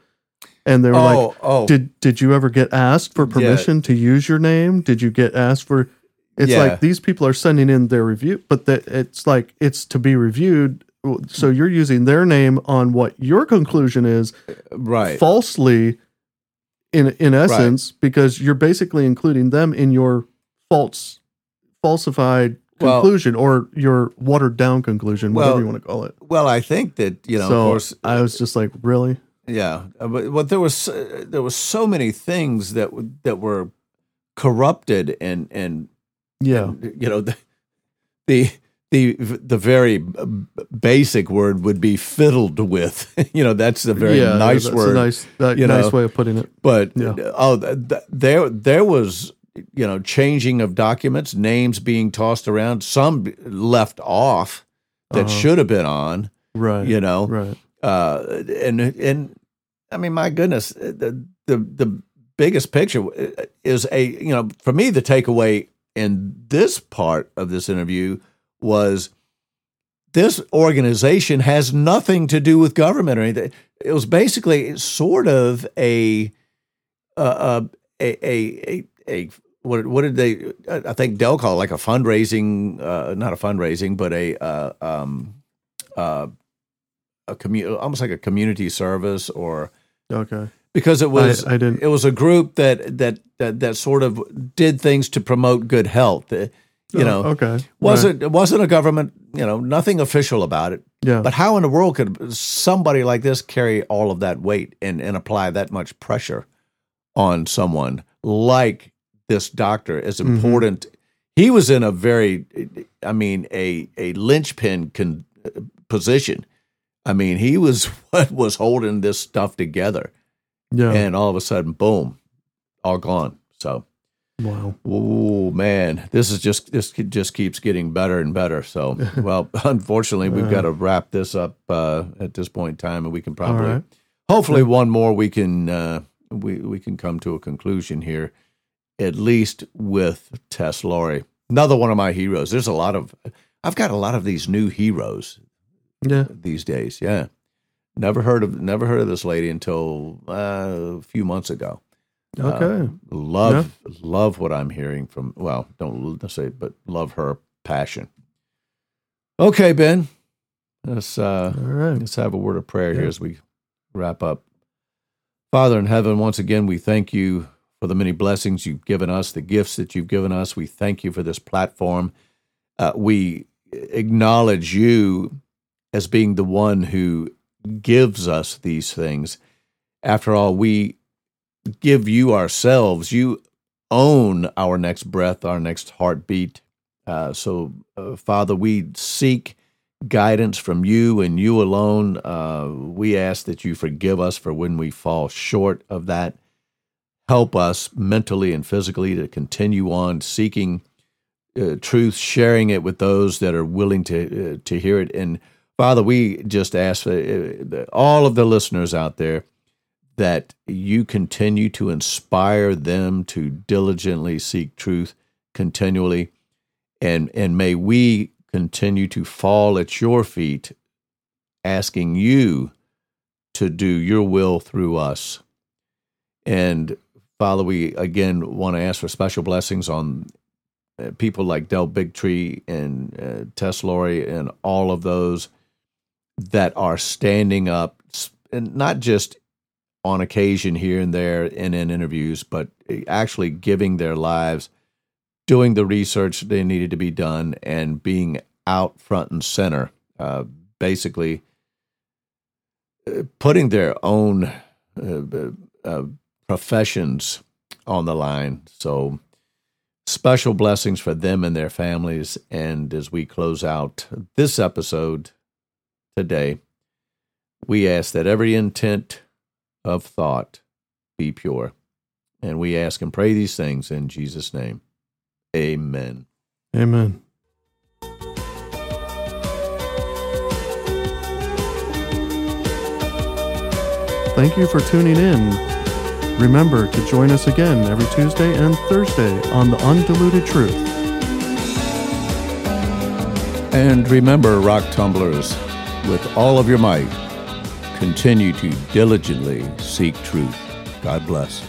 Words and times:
and 0.67 0.85
they 0.85 0.91
were 0.91 0.97
like 0.97 1.17
oh, 1.17 1.37
oh, 1.43 1.67
did 1.67 1.99
did 2.01 2.21
you 2.21 2.35
ever 2.35 2.51
get 2.51 2.73
asked 2.73 3.15
for 3.15 3.25
Yeah. 3.27 3.33
permission 3.33 3.81
to 3.83 3.95
use 3.95 4.29
your 4.29 4.39
name 4.39 4.83
did 4.83 5.01
you 5.01 5.11
get 5.11 5.35
asked 5.35 5.65
for 5.65 5.89
it's 6.37 6.51
Yeah. 6.53 6.59
like 6.59 6.81
these 6.81 7.01
people 7.01 7.27
are 7.27 7.33
sending 7.33 7.71
in 7.71 7.89
their 7.89 8.05
review 8.05 8.43
but 8.49 8.67
that 8.67 8.87
it's 8.89 9.27
like 9.27 9.55
it's 9.61 9.85
to 9.87 9.99
be 9.99 10.17
reviewed 10.17 10.85
so 11.29 11.51
you're 11.51 11.69
using 11.69 12.05
their 12.05 12.27
name 12.27 12.59
on 12.67 12.93
what 12.93 13.15
your 13.19 13.47
conclusion 13.47 14.05
is 14.05 14.33
uh, 14.49 14.55
right. 14.73 15.19
falsely 15.21 15.99
in 16.93 17.15
in 17.21 17.33
essence 17.33 17.93
because 17.93 18.41
you're 18.41 18.55
basically 18.55 19.07
including 19.07 19.51
them 19.51 19.73
in 19.73 19.91
your 19.93 20.27
false 20.69 21.21
falsified 21.83 22.57
Well- 22.81 23.01
conclusion 23.01 23.35
or 23.37 23.69
your 23.75 24.13
watered 24.19 24.57
down 24.57 24.83
conclusion 24.83 25.33
whatever 25.33 25.53
Well, 25.55 25.61
you 25.61 25.67
want 25.67 25.83
to 25.83 25.87
call 25.87 26.05
it 26.05 26.15
Well, 26.21 26.49
I 26.49 26.61
think 26.61 26.97
that 26.97 27.19
you 27.29 27.39
know, 27.39 27.49
so 27.49 27.61
of 27.63 27.71
course, 27.71 27.95
i 28.03 28.21
was 28.21 28.37
just 28.37 28.57
like 28.57 28.71
really 28.83 29.17
yeah. 29.49 29.83
uh, 30.01 30.09
But, 30.09 30.33
but 30.33 30.49
there 30.49 30.61
was 30.61 30.89
uh, 30.89 31.25
there 31.31 31.43
was 31.43 31.55
so 31.57 31.87
many 31.87 32.13
things 32.13 32.73
that 32.75 32.91
w- 32.91 33.11
that 33.23 33.39
were 33.39 33.71
corrupted 34.35 35.17
and 35.21 35.49
and 35.51 35.89
yeah 36.41 36.73
you 37.01 37.09
know 37.09 37.21
the 37.23 37.37
the 38.27 38.51
the, 38.93 39.15
the 39.19 39.59
very 39.59 39.99
basic 40.79 41.29
word 41.29 41.65
would 41.65 41.81
be 41.81 41.97
fiddled 41.97 42.61
with. 42.61 43.13
you 43.35 43.43
know, 43.43 43.53
that's 43.53 43.85
a 43.85 43.93
very 43.95 44.19
yeah 44.21 44.39
nice 44.39 44.65
that's 44.65 44.77
word. 44.77 44.97
a 44.97 45.01
nice 45.07 45.27
that, 45.39 45.59
you 45.59 45.67
nice 45.67 45.85
know. 45.85 45.91
way 45.99 46.05
of 46.05 46.15
putting 46.15 46.39
it 46.39 46.49
But 46.63 46.93
Yeah. 46.95 47.15
oh, 47.35 47.59
th- 47.59 47.89
th- 47.89 48.03
there 48.09 48.49
there 48.49 48.85
was 48.85 49.33
you 49.75 49.87
know 49.87 49.99
changing 49.99 50.61
of 50.61 50.75
documents, 50.75 51.35
names 51.35 51.81
being 51.81 52.13
tossed 52.13 52.47
around, 52.47 52.83
some 52.85 53.25
left 53.45 53.99
off 54.01 54.65
that 55.11 55.27
Uh-huh. 55.27 55.29
should 55.29 55.59
have 55.59 55.67
been 55.69 55.87
on. 55.87 56.31
right 56.55 56.87
You 56.87 57.01
know, 57.01 57.27
right 57.27 57.59
uh, 57.83 58.43
and 58.63 58.81
and 58.81 59.39
I 59.91 59.97
mean, 59.97 60.13
my 60.13 60.31
goodness, 60.31 60.71
the 60.71 61.25
the 61.47 61.57
the 61.57 62.03
biggest 62.37 62.73
picture 62.73 63.05
is 63.65 63.87
a 63.91 64.05
you 64.05 64.31
know 64.31 64.49
for 64.63 64.73
me 64.73 64.91
the 64.91 65.03
takeaway 65.03 65.69
in 65.95 66.35
this 66.49 66.79
part 66.79 67.33
of 67.37 67.51
this 67.51 67.69
interview 67.69 68.19
was 68.61 69.11
this 70.13 70.41
organization 70.53 71.41
has 71.41 71.73
nothing 71.73 72.27
to 72.27 72.41
do 72.41 72.59
with 72.59 72.75
government 72.75 73.19
or 73.19 73.23
anything. 73.23 73.53
It 73.85 73.93
was 73.93 74.07
basically 74.07 74.77
sort 74.79 75.29
of 75.29 75.67
a 75.77 76.33
uh, 77.17 77.63
a 78.01 78.27
a 78.27 78.71
a, 78.71 78.85
a 79.09 79.31
what 79.63 79.87
what 79.87 80.03
did 80.03 80.17
they? 80.17 80.53
I 80.69 80.93
think 80.93 81.19
Del 81.19 81.39
call 81.39 81.55
it 81.55 81.57
like 81.57 81.71
a 81.71 81.75
fundraising, 81.75 82.81
uh, 82.81 83.15
not 83.15 83.33
a 83.33 83.37
fundraising, 83.37 83.97
but 83.97 84.13
a 84.13 84.37
uh, 84.37 84.73
um, 84.81 85.43
uh, 85.97 86.29
a 87.29 87.35
commu- 87.35 87.79
almost 87.81 88.01
like 88.01 88.11
a 88.11 88.19
community 88.19 88.69
service 88.69 89.31
or 89.31 89.71
okay 90.13 90.49
because 90.73 91.03
it 91.03 91.11
was 91.11 91.45
I, 91.45 91.55
I 91.55 91.57
didn't 91.59 91.83
it 91.83 91.87
was 91.89 92.05
a 92.05 92.11
group 92.13 92.55
that 92.57 92.99
that 92.99 93.19
that, 93.39 93.61
that 93.61 93.77
sort 93.77 94.03
of 94.03 94.21
did 94.57 94.81
things 94.81 95.09
to 95.11 95.21
promote 95.21 95.69
good 95.69 95.87
health. 95.87 96.33
Uh, 96.33 96.49
You 96.93 97.03
oh, 97.03 97.05
know, 97.05 97.25
okay 97.33 97.59
wasn't 97.81 98.23
it 98.23 98.31
wasn't 98.33 98.63
a 98.63 98.67
government, 98.67 99.13
you 99.35 99.45
know, 99.45 99.59
nothing 99.61 100.01
official 100.01 100.43
about 100.43 100.73
it. 100.73 100.81
yeah 101.07 101.23
But 101.23 101.35
how 101.35 101.57
in 101.57 101.63
the 101.63 101.69
world 101.69 101.97
could 101.97 102.33
somebody 102.33 103.03
like 103.05 103.23
this 103.23 103.43
carry 103.43 103.83
all 103.89 104.11
of 104.11 104.21
that 104.21 104.39
weight 104.41 104.75
and, 104.81 105.01
and 105.03 105.17
apply 105.17 105.51
that 105.53 105.71
much 105.71 105.99
pressure 105.99 106.47
on 107.15 107.47
someone 107.47 108.03
like 108.23 108.93
this 109.29 109.51
doctor 109.51 110.01
as 110.09 110.21
Mhm. 110.21 110.27
important? 110.37 110.87
He 111.35 111.51
was 111.51 111.69
in 111.71 111.83
a 111.83 111.91
very, 111.93 112.47
I 113.03 113.13
mean, 113.13 113.47
a 113.53 113.89
a 113.99 114.13
linchpin 114.15 114.91
con, 114.95 115.25
position. 115.89 116.47
I 117.07 117.13
mean, 117.13 117.39
he 117.39 117.57
was 117.57 117.85
what 118.11 118.31
was 118.31 118.57
holding 118.57 119.01
this 119.01 119.19
stuff 119.19 119.57
together, 119.57 120.13
yeah 120.71 120.93
and 120.93 121.17
all 121.17 121.31
of 121.31 121.37
a 121.37 121.41
sudden, 121.41 121.73
boom, 121.73 122.19
all 122.85 122.99
gone. 122.99 123.39
So, 123.59 123.87
wow 124.43 124.75
oh 124.85 125.51
man, 125.51 126.09
this 126.11 126.31
is 126.31 126.41
just 126.41 126.73
this 126.73 126.91
just 126.91 127.33
keeps 127.33 127.61
getting 127.61 127.93
better 127.93 128.19
and 128.19 128.35
better. 128.35 128.63
So, 128.63 128.99
well, 129.17 129.49
unfortunately, 129.65 130.29
we've 130.29 130.51
got 130.51 130.63
to 130.63 130.71
wrap 130.71 131.13
this 131.13 131.35
up 131.35 131.57
uh, 131.69 132.05
at 132.21 132.35
this 132.35 132.49
point 132.49 132.73
in 132.73 132.77
time, 132.89 133.05
and 133.05 133.13
we 133.13 133.23
can 133.23 133.35
probably, 133.35 133.67
right 133.67 133.83
hopefully, 134.29 134.63
one 134.63 134.91
more 134.91 135.13
we 135.13 135.31
can 135.31 135.69
uh, 135.69 136.03
we 136.31 136.57
we 136.57 136.81
can 136.81 136.97
come 136.97 137.21
to 137.21 137.35
a 137.35 137.41
conclusion 137.41 138.03
here, 138.03 138.33
at 138.99 139.15
least 139.15 139.65
with 139.75 140.39
Tess 140.51 140.85
Lawrie, 140.85 141.25
another 141.49 141.77
one 141.77 141.91
of 141.91 141.97
my 141.97 142.13
heroes. 142.13 142.51
There's 142.51 142.67
a 142.67 142.73
lot 142.73 142.97
of 142.97 143.15
I've 143.63 143.77
got 143.77 143.91
a 143.91 143.97
lot 143.97 144.15
of 144.15 144.25
these 144.25 144.49
new 144.49 144.69
heroes 144.69 145.39
yeah 146.03 146.27
these 146.31 146.65
days. 146.65 147.01
Yeah, 147.01 147.27
never 147.97 148.23
heard 148.23 148.43
of 148.43 148.61
never 148.61 148.87
heard 148.87 149.01
of 149.01 149.09
this 149.09 149.25
lady 149.25 149.49
until 149.49 150.21
uh, 150.29 150.99
a 150.99 151.03
few 151.03 151.25
months 151.25 151.51
ago. 151.51 151.81
Uh, 152.39 152.49
okay 152.49 152.93
love 153.11 153.79
love 154.03 154.39
what 154.39 154.53
I'm 154.53 154.71
hearing 154.71 155.07
from. 155.07 155.33
Well, 155.37 155.69
don't 155.79 156.21
say, 156.31 156.49
but 156.49 156.75
love 156.87 157.13
her 157.13 157.39
passion. 157.65 158.09
Okay, 159.39 159.73
Ben, 159.73 160.09
let's 160.85 161.19
uh, 161.19 161.55
all 161.57 161.63
right 161.63 161.99
let's 161.99 162.17
have 162.17 162.35
a 162.35 162.39
word 162.39 162.57
of 162.57 162.67
prayer 162.67 162.95
here 162.95 163.07
as 163.07 163.21
we 163.21 163.39
wrap 163.93 164.23
up. 164.23 164.45
Father 165.53 165.79
in 165.79 165.87
heaven, 165.87 166.19
once 166.19 166.39
again, 166.39 166.67
we 166.67 166.79
thank 166.79 167.13
you 167.13 167.49
for 167.81 167.87
the 167.87 167.95
many 167.95 168.13
blessings 168.13 168.67
you've 168.67 168.85
given 168.85 169.11
us, 169.11 169.33
the 169.33 169.41
gifts 169.41 169.77
that 169.77 169.95
you've 169.95 170.09
given 170.09 170.33
us. 170.33 170.57
We 170.57 170.67
thank 170.67 171.05
you 171.05 171.13
for 171.13 171.23
this 171.23 171.39
platform. 171.39 172.13
Uh, 172.79 172.93
we 172.95 173.47
acknowledge 173.73 174.75
you 174.75 175.41
as 175.97 176.07
being 176.07 176.35
the 176.35 176.45
one 176.45 176.83
who 176.83 177.31
gives 177.81 178.29
us 178.29 178.59
these 178.59 178.93
things. 178.93 179.39
After 180.03 180.35
all, 180.35 180.55
we 180.55 180.99
give 181.81 182.07
you 182.07 182.35
ourselves. 182.35 183.13
You 183.13 183.43
own 183.91 184.51
our 184.59 184.77
next 184.77 185.05
breath, 185.05 185.43
our 185.43 185.59
next 185.59 185.91
heartbeat. 185.91 186.61
Uh, 187.07 187.33
so, 187.33 187.73
uh, 187.97 188.15
Father, 188.15 188.55
we 188.55 188.91
seek 188.95 189.57
guidance 190.07 190.59
from 190.59 190.85
you 190.85 191.23
and 191.23 191.41
you 191.41 191.63
alone. 191.63 192.19
Uh, 192.19 192.69
we 192.69 193.17
ask 193.17 193.47
that 193.47 193.65
you 193.65 193.75
forgive 193.75 194.21
us 194.21 194.37
for 194.37 194.53
when 194.53 194.77
we 194.77 194.91
fall 194.91 195.29
short 195.29 195.83
of 195.89 196.05
that. 196.07 196.37
Help 197.27 197.57
us 197.57 197.89
mentally 197.97 198.53
and 198.53 198.67
physically 198.67 199.15
to 199.15 199.27
continue 199.27 199.91
on 199.91 200.21
seeking 200.21 200.83
uh, 201.59 201.77
truth, 201.81 202.17
sharing 202.17 202.69
it 202.69 202.83
with 202.83 202.99
those 202.99 203.39
that 203.39 203.55
are 203.55 203.65
willing 203.65 204.05
to 204.05 204.55
uh, 204.55 204.59
to 204.67 204.79
hear 204.79 205.01
it. 205.01 205.11
And 205.15 205.41
Father, 205.77 206.03
we 206.03 206.43
just 206.45 206.75
ask 206.75 207.07
uh, 207.07 207.85
all 207.93 208.27
of 208.27 208.35
the 208.35 208.45
listeners 208.45 208.95
out 208.95 209.19
there 209.19 209.45
that 210.17 210.55
you 210.67 211.05
continue 211.05 211.69
to 211.69 211.91
inspire 211.91 212.75
them 212.75 213.25
to 213.25 213.51
diligently 213.51 214.39
seek 214.39 214.75
truth 214.77 215.15
continually, 215.53 216.33
and 217.01 217.31
and 217.35 217.59
may 217.59 217.75
we 217.75 218.33
continue 218.53 219.07
to 219.09 219.25
fall 219.25 219.79
at 219.79 220.01
your 220.01 220.25
feet, 220.25 220.73
asking 221.65 222.15
you 222.15 222.71
to 223.53 223.69
do 223.69 223.87
your 223.87 224.23
will 224.23 224.61
through 224.61 224.97
us. 224.97 225.43
And 226.47 226.97
Father, 227.39 227.63
we 227.63 227.95
again 227.97 228.57
want 228.57 228.77
to 228.77 228.83
ask 228.83 229.01
for 229.01 229.09
special 229.09 229.43
blessings 229.43 229.91
on 229.91 230.27
uh, 230.99 231.11
people 231.19 231.45
like 231.45 231.69
Del 231.69 231.87
Bigtree 231.87 232.63
and 232.67 233.21
uh, 233.21 233.45
Tess 233.57 233.85
Lawrie 233.85 234.27
and 234.27 234.51
all 234.63 234.91
of 234.91 235.03
those 235.03 235.51
that 236.39 236.73
are 236.77 236.99
standing 236.99 237.69
up, 237.69 238.03
and 238.53 238.75
not 238.75 239.01
just 239.01 239.37
on 240.05 240.21
occasion 240.21 240.77
here 240.77 241.01
and 241.01 241.13
there 241.13 241.45
and 241.45 241.75
in 241.75 241.91
interviews, 241.91 242.43
but 242.43 242.69
actually 243.09 243.51
giving 243.51 243.97
their 243.97 244.15
lives, 244.15 244.69
doing 245.47 245.75
the 245.75 245.87
research 245.87 246.43
they 246.43 246.63
needed 246.63 246.91
to 246.91 246.97
be 246.97 247.11
done, 247.11 247.55
and 247.63 248.03
being 248.03 248.41
out 248.67 249.01
front 249.01 249.31
and 249.31 249.45
center, 249.45 249.91
uh, 250.19 250.45
basically 250.79 251.43
uh, 253.07 253.23
putting 253.39 253.69
their 253.71 253.95
own 254.05 254.53
uh, 255.01 255.51
uh, 255.85 256.03
professions 256.49 257.43
on 257.87 258.05
the 258.05 258.15
line. 258.15 258.63
So, 258.79 259.21
special 260.07 260.55
blessings 260.55 261.01
for 261.01 261.15
them 261.15 261.45
and 261.45 261.55
their 261.55 261.71
families. 261.71 262.39
And 262.51 262.93
as 262.95 263.11
we 263.11 263.27
close 263.27 263.65
out 263.65 264.07
this 264.37 264.59
episode 264.59 265.31
today, 266.17 266.59
we 267.67 267.89
ask 267.89 268.13
that 268.13 268.27
every 268.27 268.55
intent 268.55 269.23
of 269.85 270.03
thought 270.03 270.61
be 271.19 271.33
pure. 271.33 271.73
And 272.43 272.59
we 272.59 272.77
ask 272.77 273.03
and 273.03 273.13
pray 273.13 273.33
these 273.33 273.57
things 273.57 273.91
in 273.91 274.09
Jesus' 274.09 274.55
name. 274.55 274.81
Amen. 275.55 276.27
Amen. 276.75 277.23
Thank 284.37 284.59
you 284.59 284.67
for 284.67 284.81
tuning 284.81 285.17
in. 285.17 285.51
Remember 286.39 286.87
to 286.87 287.07
join 287.07 287.31
us 287.31 287.47
again 287.47 287.91
every 287.91 288.05
Tuesday 288.15 288.55
and 288.55 288.77
Thursday 288.91 289.41
on 289.51 289.71
The 289.71 289.79
Undiluted 289.79 290.45
Truth. 290.45 290.75
And 293.73 294.07
remember, 294.11 294.61
rock 294.61 294.85
tumblers, 294.93 295.57
with 296.09 296.37
all 296.37 296.59
of 296.59 296.69
your 296.69 296.79
might, 296.79 297.09
continue 297.99 298.53
to 298.53 298.71
diligently 298.93 299.65
seek 299.79 300.15
truth. 300.23 300.57
God 301.03 301.27
bless. 301.27 301.67